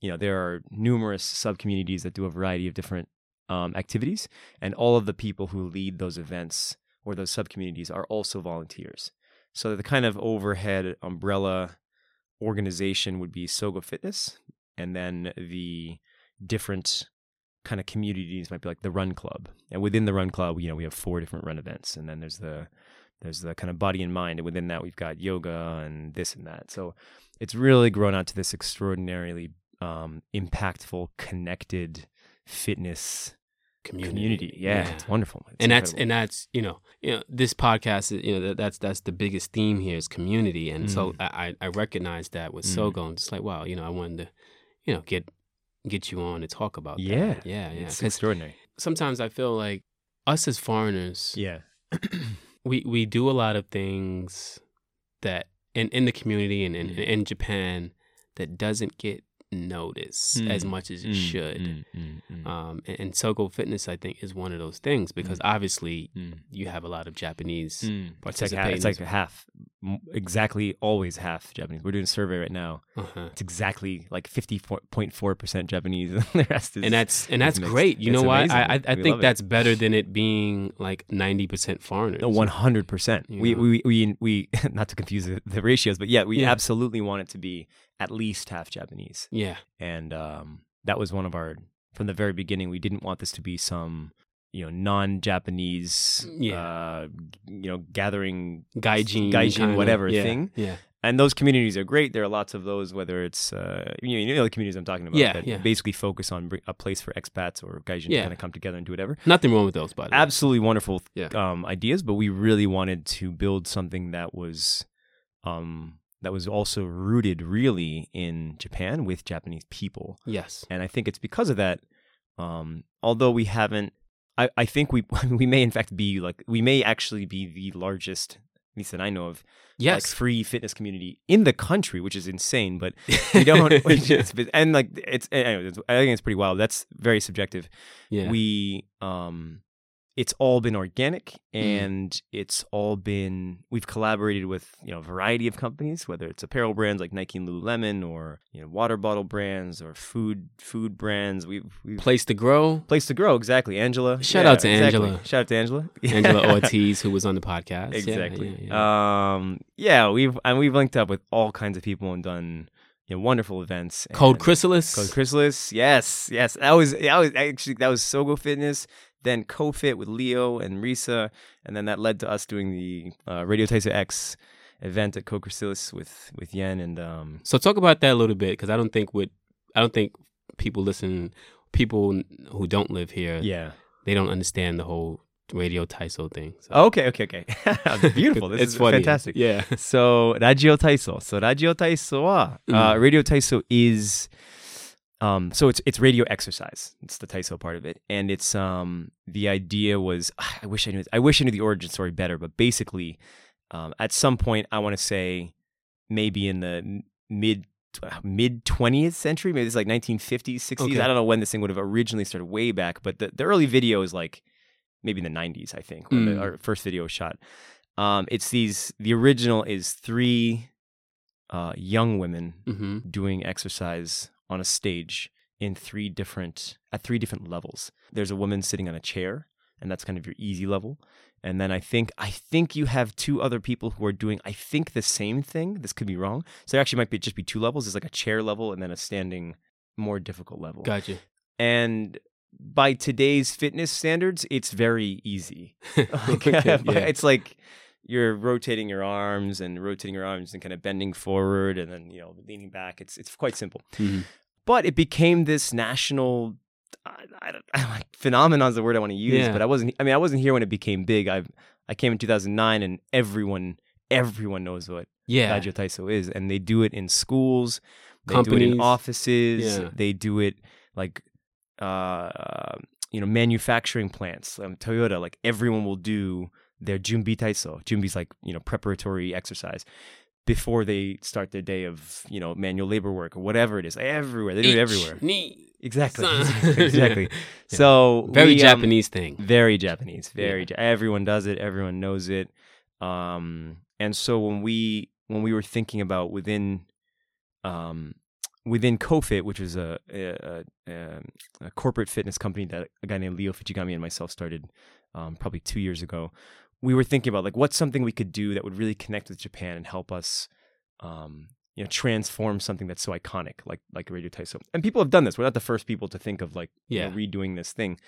[0.00, 3.08] you know, there are numerous sub communities that do a variety of different
[3.48, 4.28] um, activities,
[4.60, 6.76] and all of the people who lead those events
[7.06, 9.12] or those subcommunities are also volunteers.
[9.54, 11.78] So the kind of overhead umbrella
[12.42, 14.40] organization would be Sogo Fitness,
[14.76, 15.98] and then the
[16.44, 17.08] different
[17.64, 20.68] kind of communities might be like the Run Club, and within the Run Club, you
[20.68, 22.66] know, we have four different run events, and then there's the
[23.22, 26.34] there's the kind of body and mind, and within that, we've got yoga and this
[26.34, 26.70] and that.
[26.70, 26.94] So
[27.40, 32.08] it's really grown out to this extraordinarily um, impactful, connected
[32.44, 33.34] fitness
[33.88, 34.10] Community.
[34.14, 34.56] community.
[34.58, 34.94] Yeah, Yeah.
[34.94, 35.40] it's wonderful.
[35.48, 38.56] It's and that's and that's you know you know this podcast is, you know that,
[38.56, 41.16] that's that's the biggest theme here is community and so Mm.
[41.20, 41.28] I
[41.60, 42.74] I I recognize that with Mm.
[42.76, 44.28] Sogo and just like wow you know I wanted to
[44.86, 45.24] you know get
[45.88, 47.46] get you on to talk about yeah, that.
[47.46, 48.54] yeah yeah it's extraordinary.
[48.78, 49.82] sometimes I feel like
[50.26, 51.58] us as foreigners Yeah,
[52.64, 54.58] we we do a lot of things
[55.22, 57.04] that in in the community and in, Mm.
[57.14, 57.92] in Japan
[58.36, 59.22] that doesn't get
[59.52, 61.56] noticed as Mm, much as it Mm, should.
[61.58, 65.12] mm, mm, mm, Um, and, and Sogo Fitness, I think, is one of those things
[65.12, 66.34] because obviously mm.
[66.50, 67.82] you have a lot of Japanese.
[67.82, 68.12] Mm.
[68.26, 69.46] It's like, half, it's like half,
[70.12, 71.82] exactly always half Japanese.
[71.84, 72.82] We're doing a survey right now.
[72.96, 73.28] Uh-huh.
[73.32, 76.10] It's exactly like 50.4% Japanese.
[76.12, 76.82] and the rest is.
[76.84, 77.72] And that's and that's mixed.
[77.72, 77.98] great.
[77.98, 78.46] You It's know why?
[78.50, 79.22] I I, I think love it.
[79.22, 82.20] that's better than it being like ninety percent foreigners.
[82.20, 83.28] No, 100%.
[83.28, 83.56] We, Yeah.
[83.56, 86.50] we, we, we, not to confuse the, the ratios, but yeah, we Yeah.
[86.50, 87.66] absolutely want it to be
[88.00, 89.28] at least half Japanese.
[89.30, 89.56] Yeah.
[89.80, 91.56] And um, that was one of our,
[91.94, 94.12] from the very beginning, we didn't want this to be some,
[94.52, 96.60] you know, non Japanese, Yeah.
[96.60, 97.08] uh,
[97.46, 100.22] you know, gathering Gaijin, Gaijin, whatever yeah.
[100.22, 100.50] thing.
[100.56, 100.76] Yeah.
[101.02, 102.12] and those communities are great.
[102.12, 104.84] There are lots of those, whether it's uh, you know, you know the communities I'm
[104.84, 105.58] talking about Yeah, that yeah.
[105.58, 108.18] basically focus on a place for expats or gaijin Yeah.
[108.18, 109.16] to kind of come together and do whatever.
[109.24, 110.16] Nothing wrong with those, by the way.
[110.16, 111.28] Absolutely wonderful Yeah.
[111.34, 114.84] um, ideas, but we really wanted to build something that was
[115.44, 120.18] um, that was also rooted really in Japan with Japanese people.
[120.24, 120.64] Yes.
[120.70, 121.80] And I think it's because of that.
[122.38, 123.92] Um, although we haven't,
[124.38, 127.78] I, I think we we may in fact be like we may actually be the
[127.78, 128.38] largest,
[128.72, 129.44] at least that I know of, like
[129.78, 130.14] Yes.
[130.14, 132.78] free fitness community in the country, which is insane.
[132.78, 132.94] But
[133.34, 136.58] we don't, is, and like it's anyway, it's, I think it's pretty wild.
[136.58, 137.68] That's very subjective.
[138.10, 138.30] yeah.
[138.30, 139.60] We um,
[140.16, 141.60] it's all been organic Mm.
[141.84, 146.42] and it's all been we've collaborated with you know a variety of companies whether it's
[146.42, 150.96] apparel brands like Nike and Lululemon or you know water bottle brands or food food
[150.98, 152.82] brands we've we've Place to grow.
[152.88, 155.06] place to grow exactly Angela Shout out to exactly.
[155.08, 155.24] Angela.
[155.24, 157.94] shout out to Angela Angela Ortiz, who was on the podcast.
[157.94, 159.34] Exactly Yeah, yeah.
[159.34, 162.68] um yeah we've and we've linked up with all kinds of people and done
[163.06, 164.94] you know wonderful events Code and- Chrysalis.
[164.94, 166.54] Code Chrysalis, yes, yes.
[166.60, 168.86] That was that was actually that was Sogo Fitness.
[169.26, 171.30] Then co-fit with Leo and Risa,
[171.64, 174.36] and then that led to us doing the uh, Radio Taiso X
[174.82, 175.44] event at Code
[175.98, 177.40] with with Yan and um.
[177.42, 179.30] So talk about that a little bit because I don't think with
[179.74, 180.12] I don't think
[180.58, 181.34] people listen
[181.72, 183.72] people who don't live here Yeah.
[184.06, 185.20] they don't understand the whole
[185.52, 186.54] radio Taiso thing.
[186.60, 186.70] So.
[186.86, 187.06] Okay.
[187.08, 187.24] Okay.
[187.24, 187.44] Okay.
[188.14, 188.48] Beautiful.
[188.48, 188.98] This it's is funny.
[188.98, 189.36] fantastic.
[189.36, 189.64] Yeah.
[189.76, 191.22] So Radio Taiso.
[191.22, 193.00] So Radio Taiso uh, Mm.
[193.00, 194.28] Radio Taiso is
[195.20, 196.94] um so it's it's radio exercise.
[197.02, 198.00] It's the Taiso part of it.
[198.10, 200.30] And it's um the idea was
[200.62, 203.18] I wish I knew I wish I knew the origin story better, but basically
[203.70, 205.54] um at some point I want to say
[206.10, 207.66] maybe in the mid
[208.22, 210.80] mid 20th century, maybe it's like 1950s, 60s.
[210.82, 211.00] Okay.
[211.00, 213.44] I don't know when this thing would have originally started way back, but the, the
[213.44, 214.42] early video is like
[215.02, 216.40] maybe in the 90s, I think, when the, Mm.
[216.42, 217.38] our first video was shot.
[217.96, 218.92] Um, it's these.
[218.98, 220.68] The original is three
[221.48, 225.30] uh, young women hmm doing exercise on a stage
[225.60, 227.92] in three different at three different levels.
[228.12, 229.46] There's a woman sitting on a chair,
[229.80, 230.98] and that's kind of your easy level.
[231.42, 234.52] And then I think I think you have two other people who are doing I
[234.52, 235.74] think the same thing.
[235.74, 236.44] This could be wrong.
[236.66, 237.84] So there actually might be just be two levels.
[237.84, 239.54] There's like a chair level and then a standing
[239.96, 240.82] more difficult level.
[240.82, 241.18] Gotcha.
[241.58, 242.18] And
[242.58, 245.76] by today's fitness standards, it's very easy.
[245.96, 246.52] Like, Okay,
[246.84, 246.98] yeah.
[247.00, 247.56] It's like
[248.06, 252.10] you're rotating your arms and rotating your arms and kind of bending forward and then
[252.10, 253.00] you know leaning back.
[253.00, 253.80] It's it's quite simple.
[253.96, 254.24] Mhm.
[254.64, 256.56] But it became this national
[257.04, 257.64] I, I don't,
[258.16, 259.46] phenomenon is the word I want to use.
[259.46, 259.52] Yeah.
[259.52, 259.94] But I wasn't.
[260.00, 261.28] I mean, I wasn't here when it became big.
[261.28, 261.42] I
[261.88, 263.78] I came in 2009 and everyone
[264.10, 265.56] everyone knows what Yeah.
[265.58, 267.80] Rajio Taiso is, and they do it in schools,
[268.26, 268.80] they do it in Companies.
[268.80, 269.90] offices, Yeah.
[269.94, 270.54] they do it
[270.96, 271.22] like
[271.80, 272.76] uh,
[273.10, 274.58] you know manufacturing plants.
[274.58, 277.82] Um, Toyota, like everyone will do their Junbi Taiso.
[277.84, 279.84] Junbi's like you know preparatory exercise
[280.46, 283.96] before they start their day of you know manual labor work or whatever it is.
[283.96, 285.18] Everywhere they do it everywhere.
[285.20, 285.62] Knee.
[285.80, 286.26] Exactly,
[286.62, 287.28] exactly.
[287.70, 287.76] Yeah.
[287.76, 289.36] So Very we, um, Japanese thing.
[289.36, 290.28] very Japanese.
[290.30, 290.60] Very.
[290.60, 290.76] Yeah.
[290.78, 291.58] Ja- everyone does it.
[291.58, 292.48] Everyone knows it.
[293.00, 296.86] Um, and so when we when we were thinking about within
[297.64, 298.14] um,
[298.64, 301.20] within CoFit, which is a, a, a,
[301.60, 304.70] a, corporate fitness company that a guy named Leo Fujigami and myself started
[305.14, 306.30] um, probably two years ago,
[306.82, 309.38] we were thinking about like what's something we could do that would really connect with
[309.38, 310.48] Japan and help us,
[311.00, 314.60] um, you know, transform something that's so iconic like like Radio Taiso.
[314.74, 315.38] And people have done this.
[315.38, 317.04] We're not the first people to think of like yeah.
[317.04, 317.98] you know, redoing this thing.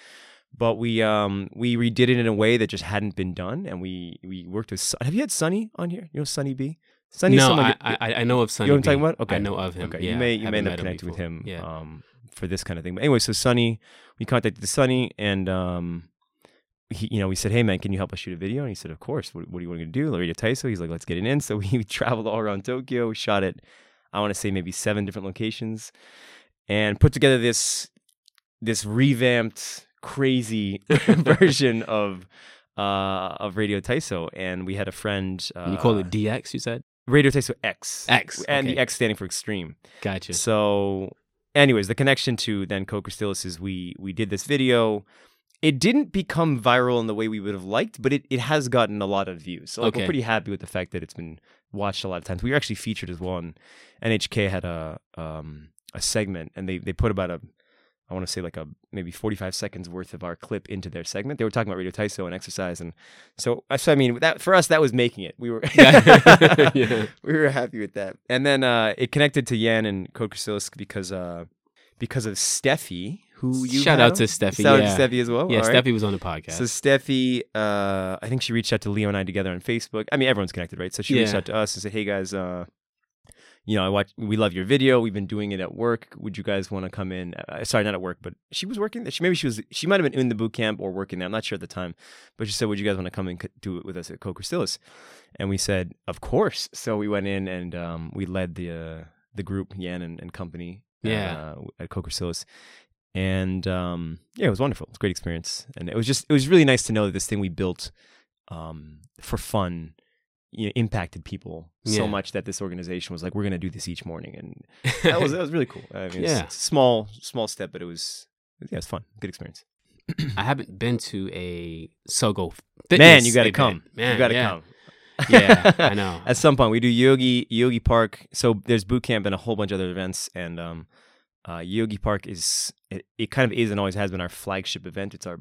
[0.57, 3.81] But we um we redid it in a way that just hadn't been done, and
[3.81, 4.95] we we worked with.
[5.03, 6.09] Have you had Sunny on here?
[6.13, 6.79] You know Sunny B.
[7.11, 7.37] Sunny.
[7.37, 8.69] No, I, I, I know of Sunny.
[8.69, 9.21] You know what I'm talking about?
[9.21, 9.89] Okay, I know of him.
[9.89, 11.43] Okay, yeah, you may you may end up connecting with him.
[11.45, 11.63] Yeah.
[11.63, 12.03] Um,
[12.39, 12.95] for this kind of thing.
[12.95, 13.81] But anyway, so Sunny,
[14.19, 16.09] we contacted Sunny, and um,
[16.91, 18.71] he, you know, we said, "Hey man, can you help us shoot a video?" And
[18.71, 19.35] he said, "Of course.
[19.35, 20.69] What, what do you want to do?" Radio Taiso.
[20.69, 23.61] He's like, "Let's get it in." So we traveled all around Tokyo, We shot it.
[24.13, 25.93] I want to say maybe seven different locations,
[26.69, 27.89] and put together this
[28.61, 32.27] this revamped, crazy version of
[32.77, 34.29] uh, of Radio Taiso.
[34.33, 35.47] And we had a friend.
[35.55, 36.55] Uh, you call it DX?
[36.55, 38.07] You said Radio Taiso X.
[38.09, 38.43] X.
[38.45, 38.75] And okay.
[38.75, 39.77] the X standing for extreme.
[40.01, 40.33] Gotcha.
[40.33, 41.13] So,
[41.55, 45.05] anyways, the connection to then Code Chrysalis is we we did this video.
[45.61, 48.69] It didn't become viral in the way we would have liked, but it, it has
[48.69, 49.73] gotten a lot of views.
[49.73, 50.01] So like, Okay.
[50.03, 51.39] we're pretty happy with the fact that it's been
[51.73, 52.43] watched a lot of times.
[52.43, 53.43] We were actually featured as well.
[54.03, 57.41] NHK had a um, a segment, and they they put about a
[58.11, 61.05] I want to say like a maybe 45 seconds worth of our clip into their
[61.05, 61.39] segment.
[61.39, 62.93] They were talking about Radio Taiso and exercise, and
[63.37, 65.35] so so I mean that for us that was making it.
[65.39, 67.07] We were Yeah.
[67.23, 68.17] we were happy with that.
[68.31, 70.35] And then uh, it connected to Yan and Code
[70.77, 71.47] because uh,
[71.99, 74.25] because of Steffi, who you Shout out to.
[74.25, 74.93] Steffi, Shout yeah.
[74.93, 75.51] out to Steffi as well.
[75.51, 75.85] yeah, All right.
[75.85, 76.53] Steffi was on the podcast.
[76.53, 80.07] So Steffi, uh, I think she reached out to Leo and I together on Facebook.
[80.13, 80.93] I mean, everyone's connected, right?
[80.93, 82.65] So she reached out to us and said, "Hey guys, uh,
[83.65, 84.13] you know, I watch.
[84.17, 84.99] We love your video.
[84.99, 86.09] We've been doing it at work.
[86.17, 87.35] Would you guys want to come in?
[87.35, 89.09] Uh, sorry, not at work, but she was working.
[89.11, 89.61] She maybe she was.
[89.71, 91.27] She might have been in the boot camp or working there.
[91.27, 91.95] I'm not sure at the time,
[92.39, 94.21] but she said, "Would you guys want to come and do it with us at
[94.21, 94.79] Code Chrysalis?"
[95.37, 99.05] And we said, "Of course." So we went in and um, we led the uh,
[99.35, 100.83] the group Yan and, and company.
[101.03, 101.53] Yeah.
[101.57, 102.45] uh, at Code Chrysalis.
[103.15, 104.87] And um, yeah, it was wonderful.
[104.87, 107.07] It was a great experience, and it was just it was really nice to know
[107.07, 107.91] that this thing we built
[108.49, 109.95] um, for fun
[110.51, 113.71] you know, impacted people so much that this organization was like, we're going to do
[113.71, 114.65] this each morning, and
[115.03, 115.83] that was that was really cool.
[115.95, 116.49] I mean, it's, Yeah.
[116.49, 118.27] small small step, but it was
[118.61, 119.65] yeah, it was fun, good experience.
[120.37, 122.53] I haven't been to a Sogo
[122.89, 122.99] fitness.
[122.99, 123.83] Man, you got to come.
[123.95, 124.49] Man, you got to yeah.
[124.49, 124.63] come.
[125.29, 126.21] Yeah, I know.
[126.27, 128.27] At some point, we do Yogi Yogi Park.
[128.33, 130.87] So there's boot camp and a whole bunch of other events, and um,
[131.49, 134.87] uh, Yoyogi Park is it, it kind of is and always has been our flagship
[134.87, 135.15] event.
[135.15, 135.41] It's our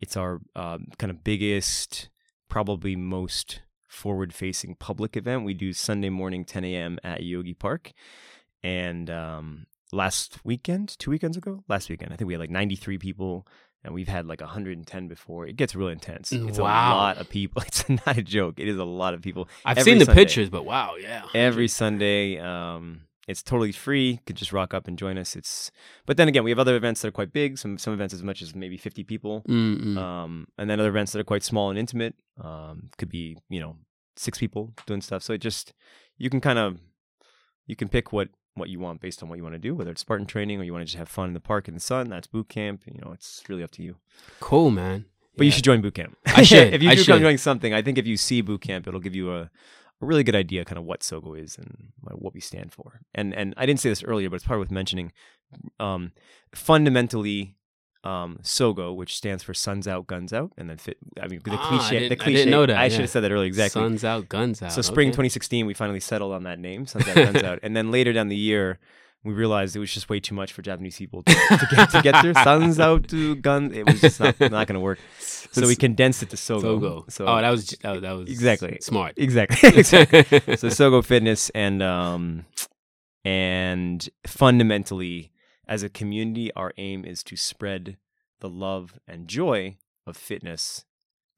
[0.00, 2.08] it's our um, kind of biggest,
[2.48, 5.44] probably most forward facing public event.
[5.44, 6.98] We do Sunday morning 10 a.m.
[7.04, 7.92] at Yoyogi Park,
[8.62, 12.98] and um, last weekend, two weekends ago, last weekend, I think we had like 93
[12.98, 13.46] people.
[13.86, 15.46] And we've had like 110 before.
[15.46, 16.32] It gets real intense.
[16.32, 16.94] It's Wow.
[16.94, 17.60] a lot of people.
[17.66, 18.58] It's not a joke.
[18.58, 20.22] It is a lot of people I've every seen the Sunday.
[20.22, 21.24] pictures, but wow, yeah.
[21.34, 22.38] every Sunday.
[22.38, 24.12] Um, it's totally free.
[24.12, 25.36] You could just rock up and join us.
[25.36, 25.70] It's,
[26.06, 27.58] but then again, we have other events that are quite big.
[27.58, 29.42] Some some events as much as maybe 50 people.
[29.48, 29.96] Mm-mm.
[29.96, 32.14] Um, and then other events that are quite small and intimate.
[32.42, 33.76] Um, could be you know
[34.16, 35.22] six people doing stuff.
[35.22, 35.72] So it just
[36.18, 36.78] you can kind of
[37.66, 39.90] you can pick what what you want based on what you want to do, whether
[39.90, 41.80] it's Spartan training or you want to just have fun in the park in the
[41.80, 42.08] sun.
[42.08, 42.82] That's boot camp.
[42.86, 43.96] You know, it's really up to you.
[44.40, 45.06] cool, man.
[45.36, 46.16] But you should join boot camp.
[46.26, 46.72] I should.
[46.74, 47.12] if you I do should.
[47.12, 49.50] come join something, I think if you see boot camp, it'll give you a,
[50.02, 53.00] a really good idea kind of what Sogo is and what we stand for.
[53.14, 55.12] And and I didn't say this earlier, but it's probably worth mentioning.
[55.78, 56.12] Um,
[56.54, 57.56] fundamentally,
[58.02, 60.98] um, Sogo, which stands for Suns Out, Guns Out, and then fit.
[61.20, 62.08] I mean, the Ah, I cliche.
[62.08, 62.38] the I cliche.
[62.38, 63.46] didn't know that, I should have said that earlier.
[63.46, 63.80] Exactly.
[63.80, 64.72] Suns out, guns out.
[64.72, 65.12] So spring okay.
[65.16, 68.28] 2016, we finally settled on that name, Suns Out, Guns Out, and then later down
[68.28, 68.78] the year,
[69.24, 72.02] we realized it was just way too much for Japanese people to, to get to
[72.02, 72.34] get through.
[72.34, 73.72] Suns out to gun.
[73.72, 74.98] It was just not, not going to work.
[75.18, 76.80] So we condensed it to Sogo.
[76.80, 77.10] Sogo.
[77.12, 78.78] So oh, that was that, that was Exactly.
[78.80, 79.14] smart.
[79.16, 80.22] exactly, exactly.
[80.56, 82.44] so Sogo Fitness and um
[83.24, 85.32] and fundamentally,
[85.66, 87.96] as a community, our aim is to spread
[88.40, 90.84] the love and joy of fitness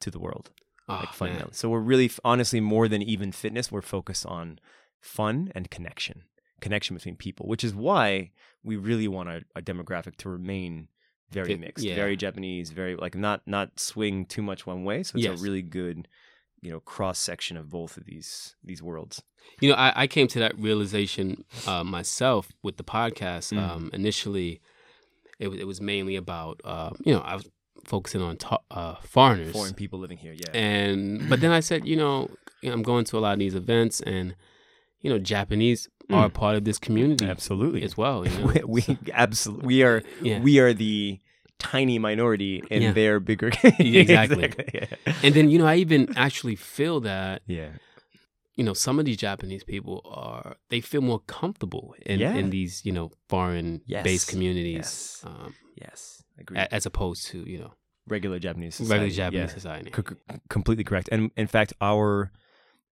[0.00, 0.50] to the world
[0.88, 1.52] oh, like man.
[1.52, 4.58] So we're really, honestly, more than even fitness, we're focused on
[5.00, 6.22] fun and connection,
[6.60, 8.30] connection between people, which is why
[8.64, 10.88] we really want our, our demographic to remain
[11.30, 11.94] very mixed, yeah.
[11.94, 15.02] very Japanese, very like not not swing too much one way.
[15.02, 15.40] So it's Yes.
[15.40, 16.08] a really good,
[16.60, 19.22] you know, cross section of both of these these worlds.
[19.60, 23.52] You know, I, I came to that realization uh, myself with the podcast.
[23.52, 23.58] Mm.
[23.58, 24.60] Um, initially,
[25.38, 27.48] it was it was mainly about uh, you know I was
[27.84, 30.50] focusing on ta- uh, foreigners, Foreign people living here, yeah.
[30.52, 32.30] and but then I said, you know,
[32.64, 34.34] I'm going to a lot of these events, and
[35.00, 36.14] you know, Japanese Mm.
[36.16, 37.82] are part of this community Absolutely.
[37.82, 38.26] as well.
[38.26, 38.46] You know?
[38.46, 40.40] we we absolutely we are yeah.
[40.40, 41.20] we are the
[41.58, 42.92] tiny minority in Yeah.
[42.92, 44.52] their bigger Exactly.
[44.74, 44.86] yeah.
[45.22, 47.70] and then you know, I even actually feel that yeah.
[48.56, 52.84] you know, some of these Japanese people are they feel more comfortable in, in these,
[52.84, 55.22] you know, foreign based communities Yes.
[55.26, 56.58] um, Yes, agree.
[56.58, 57.72] a- as opposed to, you know,
[58.06, 58.92] regular Japanese society.
[58.92, 59.90] regular Japanese society.
[59.96, 61.08] C- c- completely correct.
[61.12, 62.30] And in fact, our,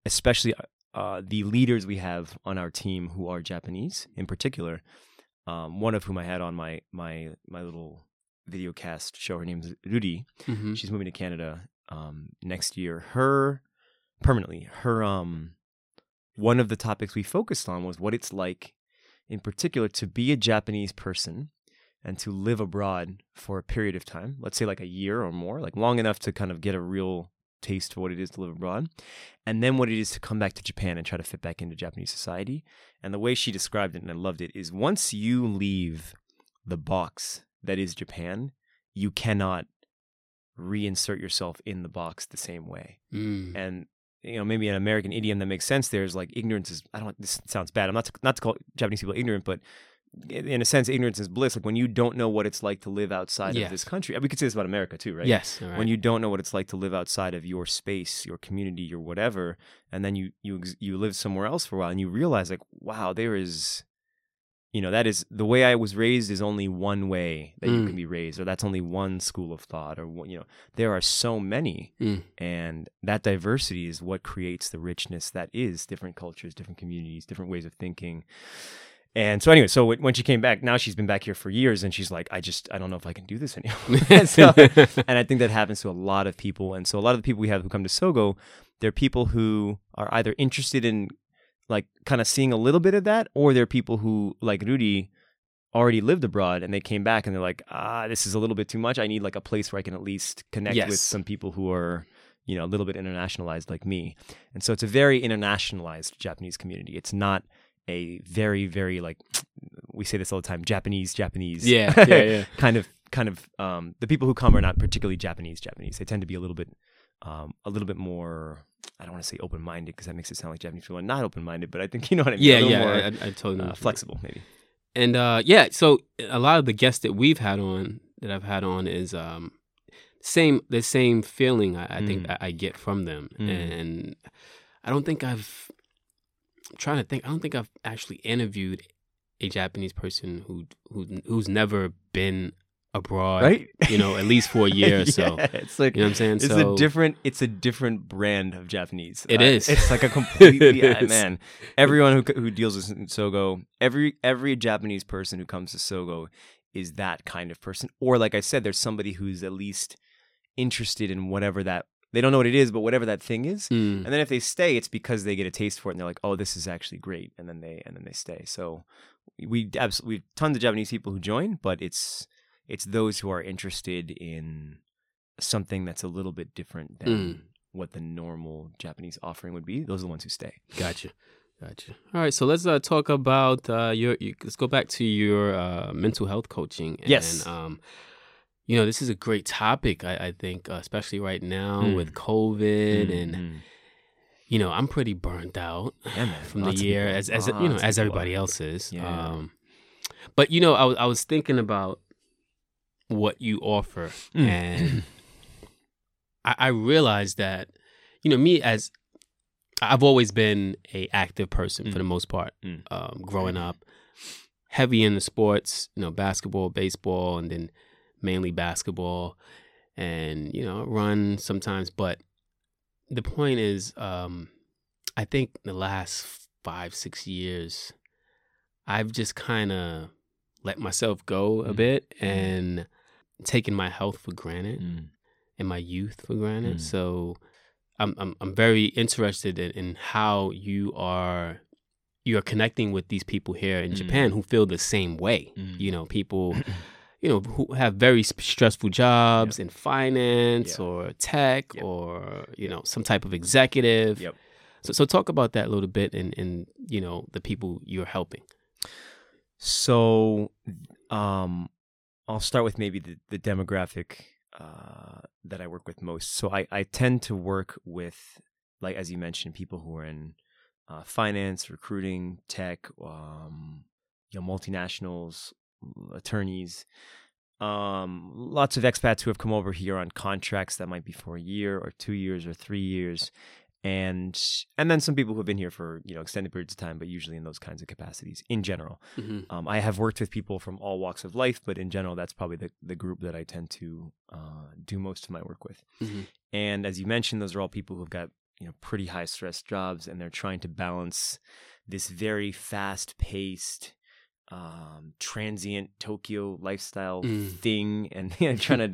[0.05, 0.53] especially
[0.99, 4.83] uh, the leaders we have on our team who are Japanese in particular,
[5.47, 7.15] um, one of whom I had on my my
[7.49, 7.93] my little
[8.47, 9.39] video cast show.
[9.39, 10.25] Her name's Rudi.
[10.47, 11.51] hmm She's moving to Canada
[11.89, 12.95] um, next year.
[13.15, 13.63] Her
[14.23, 14.69] permanently.
[14.83, 15.53] Her um,
[16.35, 18.75] one of the topics we focused on was what it's like,
[19.29, 21.51] in particular, to be a Japanese person
[22.05, 24.37] and to live abroad for a period of time.
[24.41, 26.81] Let's say like a year or more, like long enough to kind of get a
[26.81, 27.31] real
[27.61, 28.89] taste for what it is to live abroad,
[29.47, 31.63] and then what it is to come back to Japan and try to fit back
[31.63, 32.65] into Japanese society.
[33.03, 36.15] And the way she described it, and I loved it, is once you leave
[36.67, 38.53] the box that is Japan,
[38.95, 39.67] you cannot
[40.59, 42.99] reinsert yourself in the box the same way.
[43.13, 43.55] Mm.
[43.55, 43.87] And
[44.23, 46.83] you know, maybe an American idiom that makes sense there is like ignorance is.
[46.93, 47.19] I don't.
[47.21, 47.89] This sounds bad.
[47.89, 49.61] I'm not to, not to call Japanese people ignorant, but
[50.31, 51.57] in a sense, ignorance is bliss.
[51.57, 53.67] Like when you don't know what it's like to live outside Yes.
[53.67, 54.19] of this country.
[54.19, 55.27] We could say this about America too, right?
[55.27, 55.61] Yes.
[55.63, 55.79] right.
[55.79, 58.83] When you don't know what it's like to live outside of your space, your community,
[58.83, 59.57] your whatever,
[59.93, 62.61] and then you you you live somewhere else for a while, and you realize like,
[62.81, 63.85] wow, there is,
[64.73, 67.81] you know, that is the way I was raised is only one way that you
[67.81, 67.87] Mm.
[67.87, 70.45] can be raised, or that's only one school of thought, or one- you know,
[70.77, 72.23] there are so many, Mm.
[72.37, 77.51] and that diversity is what creates the richness that is different cultures, different communities, different
[77.51, 78.25] ways of thinking.
[79.15, 81.51] And so, anyway, so when when she came back, now she's been back here for
[81.51, 84.27] years, and she's like, I just, I don't know if I can do this anymore.
[84.27, 84.53] so,
[85.09, 86.75] and I think that happens to a lot of people.
[86.75, 88.37] And so a lot of the people we have who come to Sogo,
[88.81, 91.09] they're people who are either interested in
[91.69, 95.11] like kind of seeing a little bit of that, or they're people who, like Rudy,
[95.75, 98.57] already lived abroad and they came back and they're like, ah, this is a little
[98.57, 98.99] bit too much.
[98.99, 100.89] I need like a place where I can at least connect Yes.
[100.89, 102.07] with some people who are,
[102.47, 104.17] you know, a little bit internationalized like me.
[104.55, 106.97] And so it's a very internationalized Japanese community.
[106.97, 107.43] It's not
[107.89, 109.19] a very, very like
[109.93, 111.69] we say this all the time, Japanese, Japanese.
[111.69, 112.45] Yeah, yeah, yeah.
[112.57, 115.99] kind of kind of um, the people who come are not particularly Japanese Japanese.
[115.99, 116.69] They tend to be a little bit
[117.23, 118.59] um, a little bit more
[119.01, 120.99] I don't want to say open minded because that makes it sound like Japanese people
[120.99, 122.45] are not open minded, but I think you know what I mean.
[122.45, 122.79] yeah, a yeah.
[122.81, 124.43] more, I, I, I totally uh, flexible maybe.
[124.95, 125.99] And uh, yeah, so
[126.29, 129.53] a lot of the guests that we've had on, that I've had on, is um,
[130.23, 132.31] same the same feeling I, I think Mm.
[132.41, 133.49] I, I get from them, Mm.
[133.81, 134.17] and
[134.85, 135.71] I don't think I've.
[136.71, 137.25] I'm trying to think.
[137.25, 138.83] I don't think I've actually interviewed
[139.41, 142.53] a Japanese person who who who's never been
[142.95, 143.69] abroad, Right?
[143.91, 145.37] You know, at least for a year or so.
[145.39, 146.37] Yeah, it's like You know what I'm saying?
[146.37, 149.27] it's so a different it's a different brand of Japanese.
[149.29, 149.69] It Uh, is.
[149.69, 151.39] It's like a completely uh, man.
[151.77, 156.27] Everyone who who deals with Sogo, every every Japanese person who comes to Sogo
[156.75, 157.89] is that kind of person.
[158.01, 159.97] Or like I said, there's somebody who's at least
[160.57, 163.69] interested in whatever that they don't know what it is, but whatever that thing is.
[163.69, 164.05] Mm.
[164.05, 166.07] And then if they stay, it's because they get a taste for it and they're
[166.07, 168.45] like, "Oh, this is actually great," and then they and then they stay.
[168.47, 168.85] So
[169.47, 172.27] we absolutely we have tons of Japanese people who join, but it's
[172.67, 174.79] it's those who are interested in
[175.41, 177.41] something that's a little bit different than Mm.
[177.73, 179.85] what the normal Japanese offering would be.
[179.85, 180.55] Those are the ones who stay.
[180.77, 181.11] Gotcha.
[181.61, 181.93] Gotcha.
[182.15, 185.55] All right, so let's uh, talk about uh, your, you, Let's go back to your
[185.57, 186.97] uh, mental health coaching.
[187.01, 187.47] And, Yes.
[187.47, 187.81] Um,
[188.69, 190.05] you know, this is a great topic.
[190.05, 191.97] I, I think, uh, especially right now Mm.
[191.97, 193.55] with COVID, and Mhm.
[194.47, 197.69] you know, I'm pretty burnt out Yeah, from Lots the year, people- as as you
[197.69, 198.39] know, as everybody are.
[198.45, 198.93] else is.
[198.93, 199.09] Yeah.
[199.09, 199.51] Um,
[200.37, 202.01] but you know, I was I was thinking about
[203.09, 204.49] what you offer, Mm.
[204.57, 205.03] and
[206.45, 207.69] I, I realized that
[208.23, 208.91] you know me as
[209.81, 212.03] I've always been a active person for Mm.
[212.03, 212.53] the most part.
[212.65, 212.83] Mm.
[212.91, 213.77] Um, growing up,
[214.71, 217.71] heavy in the sports, you know, basketball, baseball, and then
[218.23, 219.37] mainly basketball,
[219.97, 221.91] and you know, run sometimes.
[221.91, 222.21] But
[223.11, 224.49] the point is, um,
[225.17, 226.27] I think the last
[226.65, 227.93] five six years,
[228.87, 230.11] I've just kind of
[230.63, 231.77] let myself go a Mm.
[231.77, 232.87] bit and
[233.45, 235.09] taken my health for granted Mm.
[235.59, 236.77] and my youth for granted.
[236.79, 236.81] Mm.
[236.81, 237.37] So
[237.99, 241.61] I'm I'm I'm very interested in, in how you are
[242.25, 243.97] you are connecting with these people here in Mm.
[243.97, 245.53] Japan who feel the same way.
[245.57, 245.81] Mm.
[245.81, 246.57] You know, people
[247.21, 250.85] you know who have very stressful jobs in finance Yeah.
[250.85, 251.85] or tech Yep.
[251.85, 254.21] or you know some type of executive.
[254.21, 254.35] Yep.
[254.85, 258.07] So so talk about that a little bit and and you know the people you're
[258.19, 258.43] helping.
[259.61, 260.53] So,
[261.11, 261.69] um,
[262.29, 264.21] I'll start with maybe the, the demographic
[264.59, 266.37] uh, that I work with most.
[266.37, 268.41] So I, I tend to work with,
[268.81, 270.35] like as you mentioned, people who are in
[270.89, 273.85] uh, finance, recruiting, tech, um,
[274.31, 275.53] you know, multinationals,
[276.15, 276.85] attorneys,
[277.61, 281.37] um, lots of expats who have come over here on contracts that might be for
[281.37, 283.31] a year or two years or three years.
[283.85, 286.77] and and then some people who have been here for you know extended periods of
[286.77, 288.43] time, but usually in those kinds of capacities.
[288.49, 291.79] In general, hmm um, I have worked with people from all walks of life, but
[291.79, 295.31] in general, that's probably the the group that I tend to uh, do most of
[295.31, 295.85] my work with.
[296.01, 299.27] hmm And as you mentioned, those are all people who've got you know pretty high
[299.27, 301.39] stress jobs, and they're trying to balance
[301.87, 303.95] this very fast paced,
[304.51, 307.51] um, transient Tokyo lifestyle Mm.
[307.59, 308.91] thing, and you know, trying to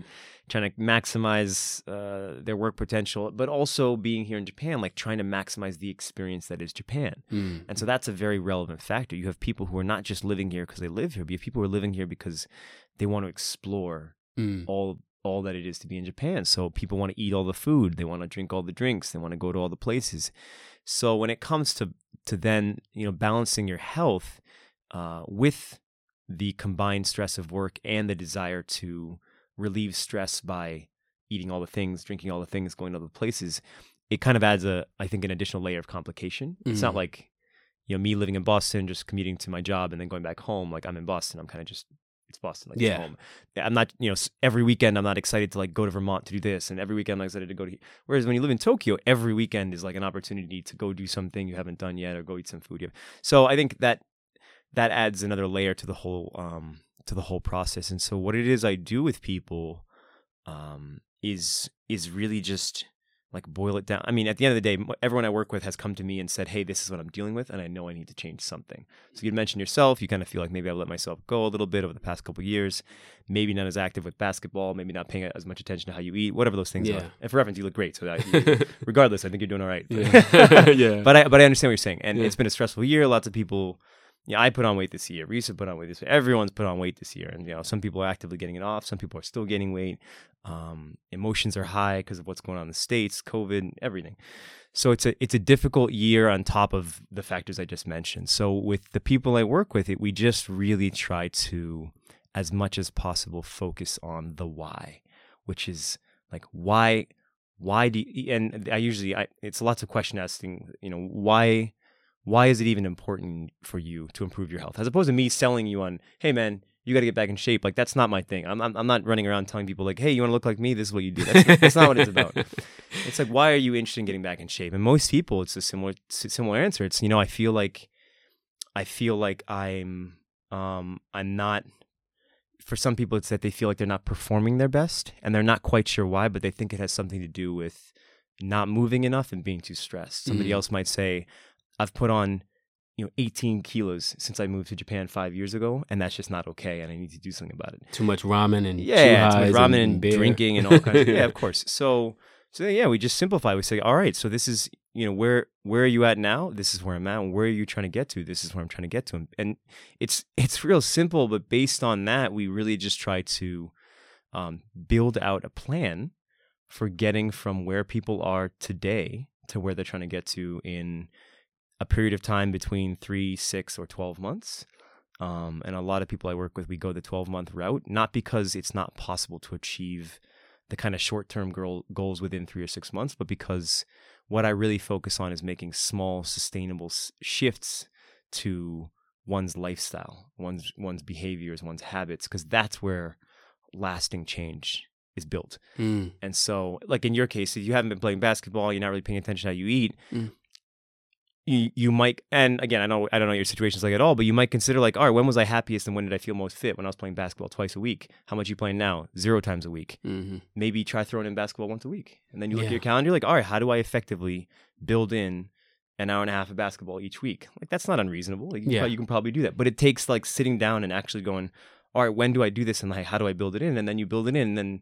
[0.49, 5.17] trying to maximize uh, their work potential, but also being here in Japan, like trying
[5.19, 7.23] to maximize the experience that is Japan.
[7.33, 9.17] mm And so that's a very relevant factor.
[9.17, 11.39] You have people who are not just living here because they live here, but you
[11.39, 12.47] have people who are living here because
[12.99, 16.45] they want to explore mm all all that it is to be in Japan.
[16.45, 19.11] So people want to eat all the food, they want to drink all the drinks,
[19.11, 20.31] they want to go to all the places.
[20.85, 21.95] So when it comes to
[22.27, 24.41] to then you know balancing your health
[24.95, 25.79] uh, with
[26.29, 29.19] the combined stress of work and the desire to
[29.59, 30.89] relieve stress by
[31.29, 33.61] eating all the things, drinking all the things, going to all the places,
[34.09, 36.57] it kind of adds a I think an additional layer of complication.
[36.65, 36.97] It's not Mhm.
[37.03, 37.31] like
[37.87, 40.41] you know me living in Boston, just commuting to my job and then going back
[40.41, 40.73] home.
[40.73, 41.87] Like I'm in Boston, I'm kind of just
[42.31, 42.97] it's Boston, like Yeah.
[42.97, 43.17] home.
[43.57, 46.33] I'm not, you know, every weekend I'm not excited to like go to Vermont to
[46.33, 47.71] do this, and every weekend I'm excited to go to.
[47.73, 50.93] he- Whereas when you live in Tokyo, every weekend is like an opportunity to go
[50.93, 52.81] do something you haven't done yet, or go eat some food.
[52.81, 52.93] Have.
[53.23, 54.03] So I think that
[54.75, 57.91] that adds another layer to the whole um, to the whole process.
[57.91, 59.85] And so what it is I do with people
[60.47, 62.87] um, is is really just
[63.33, 64.01] like boil it down.
[64.05, 66.05] I mean, at the end of the day, everyone I work with has come to
[66.05, 68.07] me and said, "Hey, this is what I'm dealing with, and I know I need
[68.07, 70.01] to change something." So you mentioned yourself.
[70.01, 71.99] You kind of feel like maybe I've let myself go a little bit over the
[71.99, 72.85] past couple of years.
[73.29, 74.75] Maybe not as active with basketball.
[74.75, 76.33] Maybe not paying as much attention to how you eat.
[76.33, 76.99] Whatever those things Yeah.
[76.99, 77.13] are.
[77.21, 77.97] And for reference, you look great.
[77.97, 79.87] So that, regardless, I think you're doing all right.
[79.89, 82.25] yeah yeah but I but I understand what you're saying, and Yeah.
[82.27, 83.05] it's been a stressful year.
[83.09, 83.81] Lots of people,
[84.27, 85.27] yeah, I put on weight this year.
[85.27, 86.11] Risa put on weight this year.
[86.11, 88.63] Everyone's put on weight this year, and you know, some people are actively getting it
[88.63, 88.85] off.
[88.85, 89.99] Some people are still gaining weight.
[90.47, 94.17] Um, emotions are high because of what's going on in the states, COVID, everything.
[94.73, 98.29] So it's a it's a difficult year on top of the factors I just mentioned.
[98.29, 101.91] So with the people I work with, it we just really try to,
[102.35, 105.03] as much as possible, focus on the why,
[105.45, 105.99] which is
[106.33, 107.07] like why
[107.59, 111.75] why do you, and I usually I it's lots of question asking, you know, why
[112.25, 115.29] why is it even important for you to improve your health as opposed to me
[115.29, 117.65] selling you on, hey man, you got to get back in shape.
[117.65, 118.47] Like that's not my thing.
[118.47, 120.59] I'm, I'm I'm not running around telling people like, hey, you want to look like
[120.59, 120.75] me?
[120.75, 121.25] This is what you do.
[121.25, 122.35] That's, that's not what it's about.
[123.07, 124.73] It's like why are you interested in getting back in shape?
[124.73, 126.85] And most people, it's a similar similar answer.
[126.85, 127.89] It's you know I feel like
[128.77, 130.17] I feel like I'm
[130.51, 131.65] um I'm not.
[132.61, 135.43] For some people, it's that they feel like they're not performing their best, and they're
[135.43, 137.93] not quite sure why, but they think it has something to do with
[138.41, 140.25] not moving enough and being too stressed.
[140.25, 140.55] Somebody Mhm.
[140.55, 141.27] else might say,
[141.79, 142.43] "I've put on."
[142.97, 146.31] You know, 18 kilos since I moved to Japan five years ago, and that's just
[146.31, 149.31] not okay, and I need to do something about it too much ramen and yeah,
[149.31, 150.17] too much ramen and, beer.
[150.17, 151.01] drinking and all kinds.
[151.01, 151.65] Of, yeah, of course.
[151.67, 152.15] So,
[152.53, 153.57] so yeah, we just simplify.
[153.57, 156.51] We say, all right, so this is you know where where are you at now?
[156.51, 157.19] This is where I'm at.
[157.19, 158.25] And where are you trying to get to?
[158.25, 159.27] This is where I'm trying to get to.
[159.37, 159.57] And
[159.99, 163.73] it's it's real simple, but based on that, we really just try to
[164.33, 166.13] um, build out a plan
[166.69, 171.09] for getting from where people are today to where they're trying to get to in
[171.81, 174.67] a period of time between three, six, or twelve months.
[175.21, 177.85] Um, and a lot of people I work with, we go the 12 month route,
[177.87, 180.19] not because it's not possible to achieve
[180.71, 183.85] the kind of short term goals within three or six months, but because
[184.27, 187.87] what I really focus on is making small, sustainable s- shifts
[188.33, 188.91] to
[189.25, 193.17] one's lifestyle, one's one's behaviors, one's habits, because that's where
[193.73, 194.85] lasting change
[195.17, 195.59] is built.
[195.79, 198.89] Mm, And so, like in your case, if you haven't been playing basketball, you're not
[198.89, 199.95] really paying attention to how you eat.
[200.13, 200.33] Mm.
[201.47, 204.15] You, you might and again I know I don't know your situations like at all
[204.15, 206.19] but you might consider like all right when was I happiest and when did I
[206.19, 206.79] feel most fit?
[206.79, 208.11] When I was playing basketball twice a week.
[208.29, 209.09] How much you playing now?
[209.19, 209.99] Zero times a week.
[210.07, 210.41] Mhm.
[210.55, 212.21] maybe try throwing in basketball once a week.
[212.33, 212.69] And then you look Yeah.
[212.69, 214.49] at your calendar like all right how do I effectively
[214.83, 215.51] build in
[215.99, 217.47] an hour and a half of basketball each week?
[217.61, 218.49] Like that's not unreasonable.
[218.49, 218.87] Like, you, can Yeah.
[218.87, 219.57] you can probably do that.
[219.59, 221.51] But it takes like sitting down and actually going
[221.95, 223.77] all right when do I do this and like how do I build it in?
[223.77, 224.81] And then you build it in and then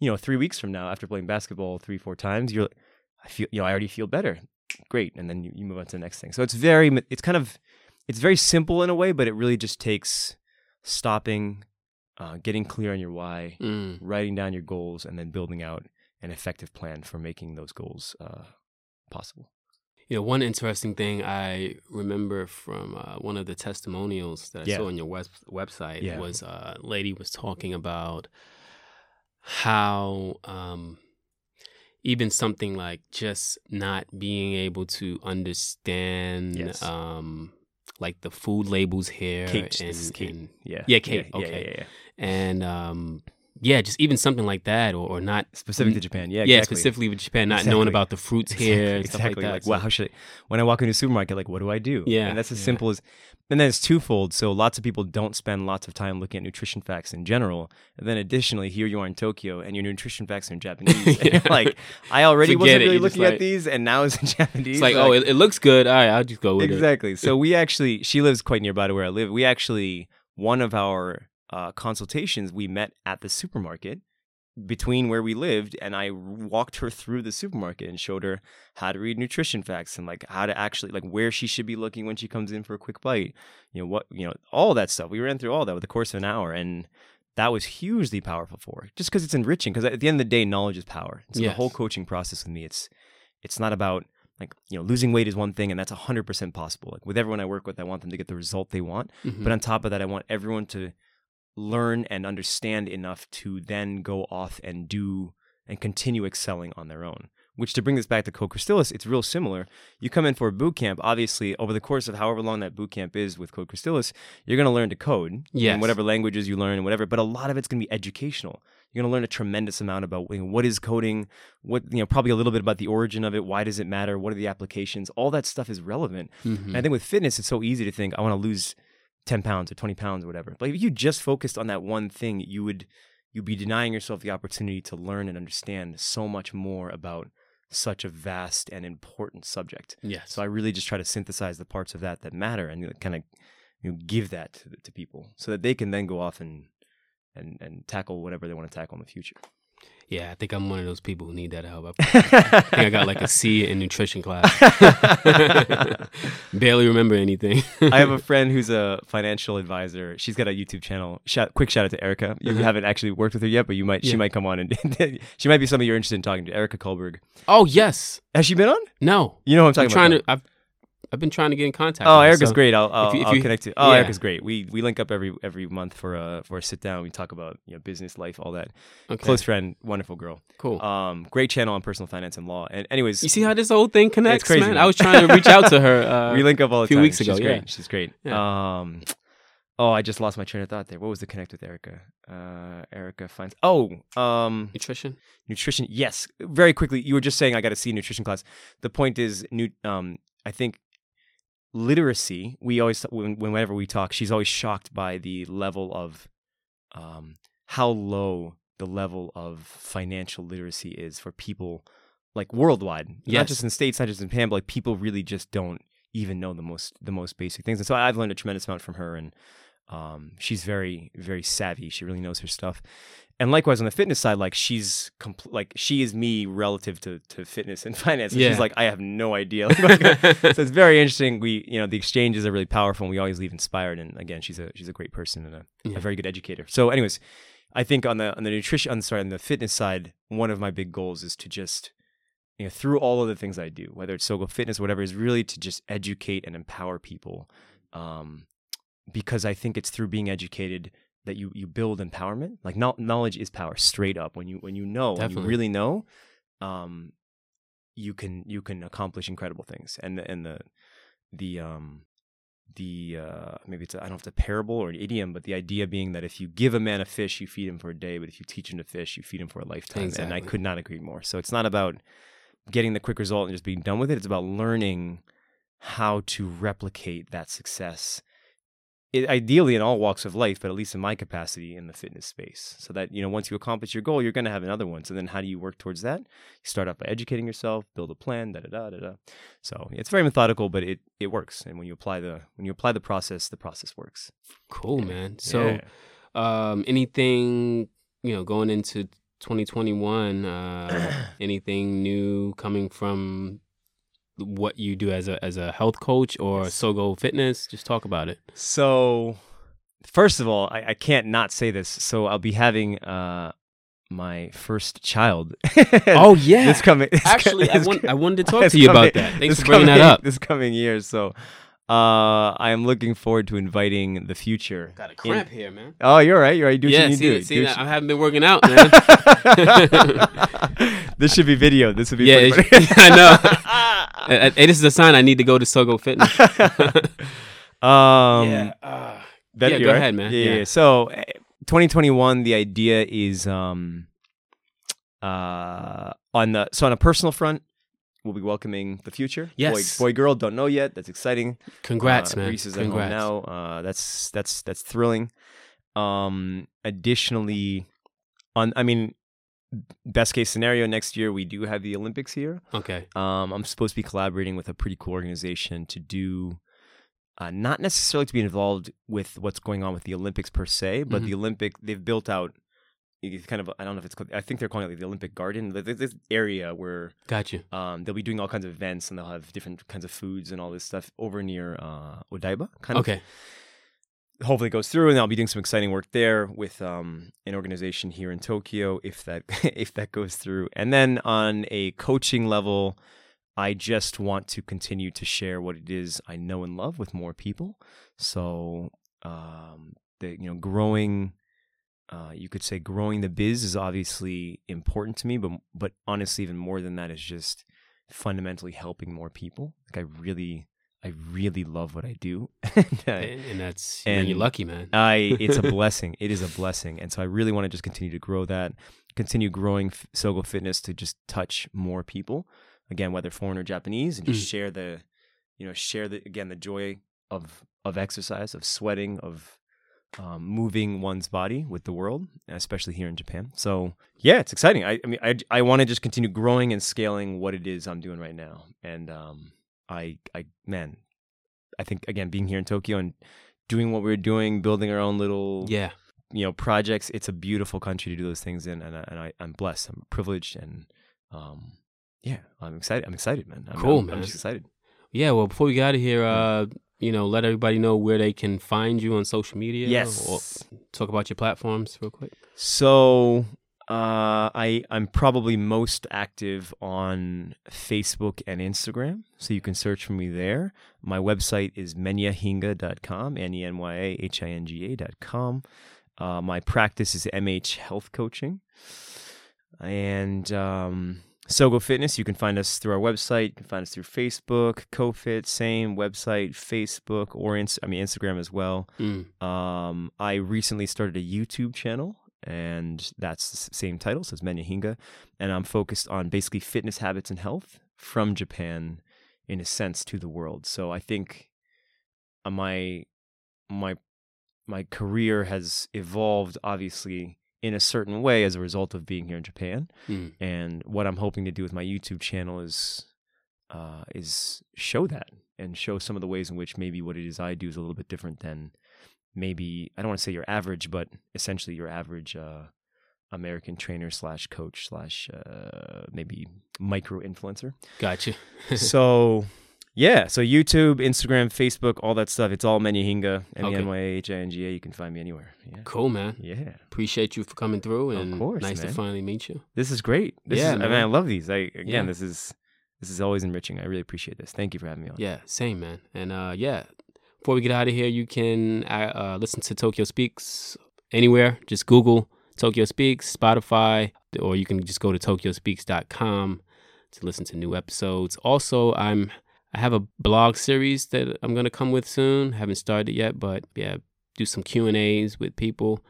[0.00, 2.68] you know three weeks from now after playing basketball three four times you're
[3.24, 4.40] I feel you know I already feel better
[4.88, 7.22] great and then you, you move on to the next thing so it's very it's
[7.22, 7.58] kind of
[8.08, 10.36] it's very simple in a way but it really just takes
[10.82, 11.64] stopping
[12.18, 13.98] uh, getting clear on your why Mm.
[14.00, 15.86] writing down your goals and then building out
[16.22, 18.44] an effective plan for making those goals uh,
[19.10, 19.50] possible
[20.08, 24.66] You know, one interesting thing I remember from uh, one of the testimonials that I
[24.70, 24.76] Yeah.
[24.78, 26.18] saw on your web- website Yeah.
[26.18, 28.26] was uh, a lady was talking about
[29.40, 30.98] how um,
[32.02, 36.82] even something like just not being able to understand Yes.
[36.82, 37.52] um,
[37.98, 40.30] like the food labels here Kate, and, this is Kate.
[40.30, 41.64] and yeah Yeah, Kate, yeah, okay.
[41.66, 41.86] yeah, yeah,
[42.18, 43.22] and um,
[43.62, 46.30] yeah, just even something like that, or, or not specific to Japan.
[46.30, 49.42] Yeah, yeah, specifically with Japan, not knowing about the fruits here, and stuff like exactly.
[49.44, 49.52] that.
[49.52, 50.14] Like, So- wow, how should I?
[50.48, 52.04] When I walk into a supermarket, like, what do I do?
[52.06, 52.64] Yeah, and that's as yeah.
[52.64, 53.02] simple as.
[53.50, 54.32] And then it's twofold.
[54.32, 57.68] So lots of people don't spend lots of time looking at nutrition facts in general.
[57.98, 61.18] And then additionally, here you are in Tokyo, and your nutrition facts are in Japanese.
[61.24, 61.40] Yeah.
[61.50, 61.76] like,
[62.12, 64.76] I already Forget wasn't really you're just looking at these, and now it's in Japanese.
[64.76, 65.86] it's like, oh, it, it looks good.
[65.88, 66.74] All right, I'll just go with it.
[66.74, 67.16] exactly.
[67.16, 69.30] So we actually, she lives quite nearby to where I live.
[69.30, 74.00] We actually, one of our uh, consultations, we met at the supermarket
[74.66, 78.40] between where we lived, and I walked her through the supermarket and showed her
[78.74, 81.76] how to read nutrition facts and like how to actually like where she should be
[81.76, 83.34] looking when she comes in for a quick bite.
[83.72, 84.06] You know what?
[84.10, 85.10] You know all that stuff.
[85.10, 86.86] We ran through all that with the course of an hour, and
[87.36, 88.88] that was hugely powerful for her.
[88.96, 89.72] Just because it's enriching.
[89.72, 91.22] Because at the end of the day, knowledge is power.
[91.32, 92.88] So the whole coaching process with me, it's
[93.42, 94.04] it's not about
[94.40, 97.40] like you know losing weight is one thing and that's 100% possible like with everyone
[97.40, 99.42] i work with i want them to get the result they want Mhm.
[99.44, 100.92] but on top of that i want everyone to
[101.56, 105.32] learn and understand enough to then go off and do
[105.66, 107.28] and continue excelling on their own
[107.60, 109.66] which to bring this back to Code it's real similar.
[109.98, 112.74] You come in for a boot camp, obviously, over the course of however long that
[112.74, 115.74] boot camp is with Code you're going to learn to code Yes.
[115.74, 117.92] in whatever languages you learn and whatever, but a lot of it's going to be
[117.92, 118.62] educational.
[118.92, 121.28] You're going to learn a tremendous amount about you know, what is coding,
[121.60, 123.86] what, you know, probably a little bit about the origin of it, why does it
[123.86, 126.30] matter, what are the applications, all that stuff is relevant.
[126.44, 126.68] Mhm.
[126.68, 128.74] And I think with fitness, it's so easy to think, I want to lose
[129.26, 130.56] 10 pounds or 20 pounds or whatever.
[130.58, 132.86] But if you just focused on that one thing, you would
[133.32, 137.28] you'd be denying yourself the opportunity to learn and understand so much more about
[137.70, 139.96] such a vast and important subject.
[140.02, 140.32] yes.
[140.32, 143.14] So I really just try to synthesize the parts of that that matter and kind
[143.14, 143.22] of
[143.82, 146.64] you know, give that to, to people so that they can then go off and
[147.36, 149.36] and and tackle whatever they want to tackle in the future.
[150.10, 151.94] Yeah, I think I'm one of those people who need that help.
[151.98, 154.44] I, I think I got like a C in nutrition class.
[156.52, 157.62] Barely remember anything.
[157.80, 160.18] I have a friend who's a financial advisor.
[160.18, 161.20] She's got a YouTube channel.
[161.26, 162.36] Shout, quick shout out to Erica.
[162.40, 162.62] You Uh-huh.
[162.62, 164.04] haven't actually worked with her yet, but you might.
[164.04, 164.76] She might come on and
[165.38, 166.52] she might be somebody you're interested in talking to.
[166.54, 167.16] Erica Kohlberg.
[167.48, 168.78] oh yes, Has she been on?
[169.00, 169.38] no.
[169.44, 170.24] You know what I'm talking I'm trying about.
[170.26, 170.30] to.
[170.32, 170.42] I've
[171.12, 172.06] I've been trying to get in contact.
[172.08, 172.72] Oh, with her, Oh, Erica's great.
[172.72, 173.72] I'll, I'll, you- if I'll you- connect you.
[173.76, 173.96] Oh, yeah.
[173.96, 174.44] Erica's great.
[174.44, 177.02] We we link up every every month for a for a sit down.
[177.02, 178.68] We talk about you know business, life, all that.
[179.10, 180.40] Okay, Close friend, wonderful girl.
[180.58, 180.80] cool.
[180.80, 182.68] Um, great channel on personal finance and law.
[182.70, 184.70] And anyways, you see how this whole thing connects, crazy, man?
[184.74, 184.78] man.
[184.78, 186.00] I was trying to reach out to her.
[186.10, 187.02] Uh, we link up all the a few time.
[187.02, 187.32] weeks ago.
[187.32, 187.68] She's ago, great.
[187.70, 188.12] She's great.
[188.24, 188.78] Yeah.
[188.80, 189.02] Um,
[189.78, 190.98] oh, I just lost my train of thought there.
[190.98, 192.00] What was the connect with Erica?
[192.28, 193.54] Uh, Erica finds.
[193.62, 195.16] Oh, um, nutrition.
[195.48, 195.86] nutrition.
[195.88, 197.00] Yes, very quickly.
[197.00, 198.44] You were just saying I got to see nutrition class.
[198.82, 199.70] The point is, new.
[199.84, 200.78] Um, I think
[201.72, 202.56] literacy.
[202.60, 206.28] We always when, whenever we talk, she's always shocked by the level of,
[206.92, 211.84] um, how low the level of financial literacy is for people
[212.34, 213.08] like worldwide,
[213.38, 216.40] not just in states, not just in Japan, but like people really just don't even
[216.40, 217.78] know the most the most basic things.
[217.78, 219.34] And so I've learned a tremendous amount from her, and
[219.90, 221.88] um, she's very very savvy.
[221.90, 222.80] She really knows her stuff.
[223.38, 227.20] And likewise on the fitness side, like she's compl- like she is me relative to
[227.30, 228.32] to fitness and finance.
[228.32, 228.50] And Yeah.
[228.50, 229.72] She's like I have no idea.
[229.74, 231.40] so it's very interesting.
[231.40, 233.98] We you know the exchanges are really powerful, and we always leave inspired.
[233.98, 235.96] And again, she's a she's a great person and a, Yeah.
[235.96, 236.66] a very good educator.
[236.68, 237.18] So, anyways,
[237.72, 240.60] I think on the on the nutrition, on sorry, on the fitness side, one of
[240.60, 241.92] my big goals is to just
[242.58, 245.14] you know through all of the things I do, whether it's Sogo Fitness, whatever, is
[245.14, 247.48] really to just educate and empower people.
[247.94, 248.44] Um,
[249.12, 250.90] because I think it's through being educated
[251.24, 252.58] that you you build empowerment.
[252.64, 254.36] Like knowledge is power, straight up.
[254.36, 256.04] When you when you know, when you really know,
[256.60, 257.12] um,
[257.94, 259.98] you can you can accomplish incredible things.
[260.02, 260.58] And the- and the
[261.32, 262.02] the um
[262.76, 265.32] the uh maybe it's a, I don't know if it's a parable or an idiom,
[265.32, 267.78] but the idea being that if you give a man a fish, you feed him
[267.78, 269.66] for a day, but if you teach him to fish, you feed him for a
[269.66, 270.04] lifetime.
[270.22, 271.22] And I could not agree more.
[271.22, 271.96] So it's not about
[272.70, 274.16] getting the quick result and just being done with it.
[274.16, 275.22] It's about learning
[275.80, 278.22] how to replicate that success.
[279.12, 281.92] It, ideally in all walks of life, but at least in my capacity in the
[281.92, 282.76] fitness space.
[282.78, 285.02] So that, you know, once you accomplish your goal, you're going to have another one.
[285.02, 286.20] So then how do you work towards that?
[286.20, 286.26] You
[286.62, 289.12] start off by educating yourself, build a plan, da da da da da.
[289.62, 291.62] So it's very methodical, but it it works.
[291.66, 294.30] And when you apply the when you apply the process, the process works.
[294.70, 295.38] Cool, man.
[295.40, 295.80] So, Yeah.
[296.70, 297.88] um, anything
[298.22, 299.08] you know going into
[299.40, 300.44] 2021?
[300.44, 303.58] Uh, anything new coming from
[304.40, 306.80] what you do as a as a health coach or Yes.
[306.80, 307.66] Sogo Fitness?
[307.66, 308.38] Just talk about it.
[308.54, 309.36] So,
[310.06, 311.88] first of all, I, I can't not say this.
[311.88, 313.52] So I'll be having uh,
[314.10, 315.54] my first child.
[316.06, 316.64] Oh yeah.
[316.66, 317.08] this coming.
[317.12, 319.38] this Actually, I, want, I wanted to talk to you about that.
[319.38, 320.22] Thanks for bringing that coming- up.
[320.22, 321.28] This coming year, so
[321.88, 324.92] uh, I am looking forward to inviting the future.
[324.96, 325.94] Got a in- cramp here, man.
[326.00, 326.56] Oh, you're right.
[326.56, 326.80] You're right.
[326.80, 327.42] Do what yeah, you need see, to do.
[327.44, 327.78] see Do that?
[327.78, 328.90] I haven't been working out, man.
[331.18, 331.92] this should be video.
[331.92, 332.24] This would be.
[332.26, 332.50] Yeah.
[332.96, 333.36] I know.
[334.26, 336.30] Hey, this is a sign I need to go to Sogo Fitness.
[337.82, 338.72] um, yeah.
[338.82, 339.20] Uh,
[339.54, 339.96] That- Yeah, go right?
[339.96, 340.32] ahead, man.
[340.32, 340.50] Yeah, yeah.
[340.50, 340.56] Yeah.
[340.58, 340.64] yeah.
[340.64, 341.22] So, eh,
[341.66, 344.06] 2021, the idea is um,
[345.22, 347.62] uh, on the so on a personal front,
[348.24, 349.50] we'll be welcoming the future.
[349.56, 349.98] Yes.
[349.98, 350.94] boy, boy girl, don't know yet.
[350.94, 351.58] That's exciting.
[351.82, 352.50] Congrats, Uh, man.
[352.50, 353.38] Reese is at home now.
[353.40, 355.30] Uh, that's that's that's thrilling.
[355.96, 357.86] Um, additionally,
[358.56, 359.14] on I mean,
[360.04, 362.60] best case scenario next year we do have the Olympics here.
[362.74, 363.06] Okay.
[363.14, 366.58] Um, I'm supposed to be collaborating with a pretty cool organization to do,
[367.38, 371.04] uh, not necessarily to be involved with what's going on with the Olympics per se,
[371.04, 371.26] but Mhm.
[371.26, 372.54] the Olympic they've built out.
[373.22, 374.98] It's kind of I don't know if it's called, I think they're calling it like
[374.98, 375.72] the Olympic Garden.
[375.74, 377.62] There's this area where Got you.
[377.70, 380.50] um, they'll be doing all kinds of events and they'll have different kinds of foods
[380.50, 382.70] and all this stuff over near uh, Odaiba.
[382.80, 383.20] Kind of Okay.
[384.42, 388.10] Hopefully goes through and I'll be doing some exciting work there with um, an organization
[388.10, 390.68] here in Tokyo if that if that goes through.
[390.74, 392.98] And then on a coaching level,
[393.56, 397.14] I just want to continue to share what it is I know and love with
[397.14, 397.78] more people.
[398.16, 398.90] So
[399.22, 401.32] um, the you know growing
[402.10, 406.42] uh, you could say growing the biz is obviously important to me, but but honestly,
[406.44, 407.64] even more than that is just
[408.10, 409.74] fundamentally helping more people.
[409.86, 410.66] Like I really,
[411.02, 412.50] I really love what I do.
[413.06, 414.88] And and that's and you're lucky, man.
[414.92, 416.14] I it's a blessing.
[416.20, 418.72] It is a blessing, and so I really want to just continue to grow that,
[419.16, 422.46] continue growing F- Sogo Fitness to just touch more people,
[422.90, 424.50] again, whether foreign or Japanese, and just Mm.
[424.50, 425.00] share the,
[425.58, 426.96] you know, share the again the joy
[427.30, 429.56] of of exercise, of sweating, of
[430.18, 433.52] um, moving one's body with the world, especially here in Japan.
[433.54, 434.84] So yeah, it's exciting.
[434.84, 437.86] I, I mean, I I want to just continue growing and scaling what it is
[437.86, 439.52] I'm doing right now, and um,
[439.90, 440.96] I I man,
[441.78, 443.14] I think again being here in Tokyo and
[443.68, 445.90] doing what we're doing, building our own little Yeah.
[446.32, 447.10] you know projects.
[447.10, 449.88] It's a beautiful country to do those things in, and I, and I, I'm blessed.
[449.90, 450.86] I'm privileged, and
[451.32, 451.72] um,
[452.22, 453.04] yeah, I'm excited.
[453.06, 453.68] I'm excited, man.
[453.70, 454.16] I'm, Cool, I'm, man.
[454.16, 454.64] I'm just excited.
[455.12, 455.32] Yeah.
[455.32, 456.66] Well, before we get out of here, uh,
[456.98, 459.88] you know, let everybody know where they can find you on social media.
[459.88, 460.28] Yes.
[460.28, 460.38] Or
[460.92, 462.32] talk about your platforms real quick.
[462.54, 463.44] So
[463.90, 470.12] uh, I I'm probably most active on Facebook and Instagram, so you can search for
[470.12, 470.72] me there.
[471.02, 475.64] My website is menyahinga.com, m e n y a h i n g a.com.
[476.18, 478.60] Uh, my practice is MH Health Coaching,
[479.80, 482.16] and um, Sogo Fitness.
[482.16, 483.46] You can find us through our website.
[483.48, 488.52] You can find us through Facebook, CoFit, same website, Facebook, or I mean Instagram as
[488.52, 488.88] well.
[489.00, 489.42] Mm.
[489.42, 494.66] Um, I recently started a YouTube channel, and that's the same title, so it's Menya
[494.66, 494.96] Hinga,
[495.38, 499.00] and I'm focused on basically fitness habits and health from Japan,
[499.48, 500.66] in a sense, to the world.
[500.66, 501.48] So I think
[502.44, 503.04] uh, my
[503.68, 503.96] my
[504.66, 509.36] my career has evolved, obviously, in a certain way as a result of being here
[509.36, 509.90] in Japan.
[510.08, 510.32] Mm.
[510.40, 513.06] And what I'm hoping to do with my YouTube channel is
[513.70, 515.28] uh, is show that
[515.58, 517.76] and show some of the ways in which maybe what it is I do is
[517.76, 518.72] a little bit different than
[519.34, 522.62] maybe I don't want to say your average, but essentially your average uh,
[523.32, 526.46] American trainer slash coach slash uh, maybe
[526.78, 527.74] micro influencer.
[527.98, 528.34] Gotcha.
[528.76, 529.44] so
[529.94, 532.52] yeah, so YouTube, Instagram, Facebook, all that stuff.
[532.52, 533.76] It's all Menya Hinga, M E Okay.
[533.76, 534.70] N Y A H I N G A.
[534.70, 535.54] You can find me anywhere.
[535.70, 536.36] Yeah, cool, man.
[536.40, 536.74] yeah.
[536.84, 538.86] Appreciate you for coming through, Of and course, nice man.
[538.88, 539.60] to finally meet you.
[539.74, 540.34] This is great.
[540.46, 540.92] This Yeah, is, I mean.
[540.92, 541.50] I love these.
[541.50, 542.02] I again, Yeah.
[542.04, 542.54] this is
[543.00, 543.78] this is always enriching.
[543.80, 544.52] I really appreciate this.
[544.52, 545.16] Thank you for having me on.
[545.18, 546.00] Yeah, same, man.
[546.14, 546.84] And uh, yeah,
[547.40, 550.76] before we get out of here, you can uh, uh, listen to Tokyo Speaks
[551.12, 551.58] anywhere.
[551.66, 556.60] Just Google Tokyo Speaks, Spotify, or you can just go to tokyospeaks.com
[557.12, 558.36] to listen to new episodes.
[558.44, 559.30] Also, I'm
[559.72, 562.52] I have a blog series that I'm gonna come with soon.
[562.52, 563.96] Haven't started yet, but yeah,
[564.36, 566.04] do some Q and A's with people.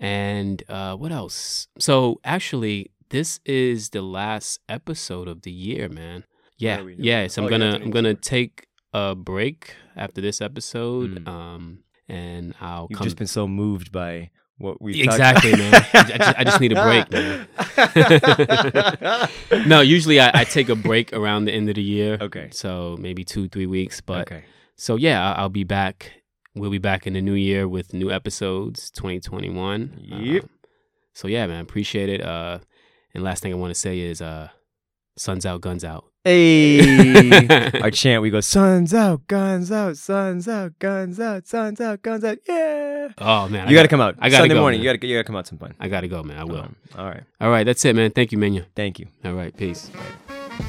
[0.00, 1.68] And uh, what else?
[1.78, 6.24] So actually, this is the last episode of the year, man.
[6.56, 7.26] Yeah, yeah.
[7.26, 11.24] So I'm Oh, gonna I'm gonna take a break after this episode.
[11.24, 11.28] Mm.
[11.28, 11.78] Um,
[12.08, 13.04] and I'll You've come.
[13.04, 15.74] just been so moved by what we Exactly, man.
[15.74, 17.48] I just- I just need a break, man.
[19.68, 22.18] no, usually I, I take a break around the end of the year.
[22.20, 22.48] Okay.
[22.52, 24.00] So maybe two, three weeks.
[24.00, 24.44] But okay.
[24.76, 26.12] so yeah, I'll be back.
[26.54, 29.98] We'll be back in the new year with new episodes, 2021.
[29.98, 30.44] Yep.
[30.44, 30.50] Um,
[31.12, 32.20] so yeah, man, appreciate it.
[32.22, 32.60] Uh,
[33.12, 34.48] and last thing I want to say is, uh,
[35.16, 36.80] "Suns out, guns out." Hey,
[37.82, 42.24] our chant we go suns out, guns out, suns out, guns out, suns out, guns
[42.24, 42.38] out.
[42.48, 43.08] Yeah.
[43.18, 44.16] Oh man, You got to come out.
[44.18, 44.36] I gotta go.
[44.44, 44.80] Sunday go, morning.
[44.80, 44.84] man.
[44.86, 45.74] You got to you got to come out some point.
[45.78, 46.38] I gotta go, man.
[46.38, 46.66] I will.
[46.96, 47.22] All right.
[47.42, 48.10] All right, that's it, man.
[48.10, 48.64] Thank you, Menya.
[48.74, 49.06] Thank you.
[49.24, 49.90] All right, peace.
[50.28, 50.64] Bye.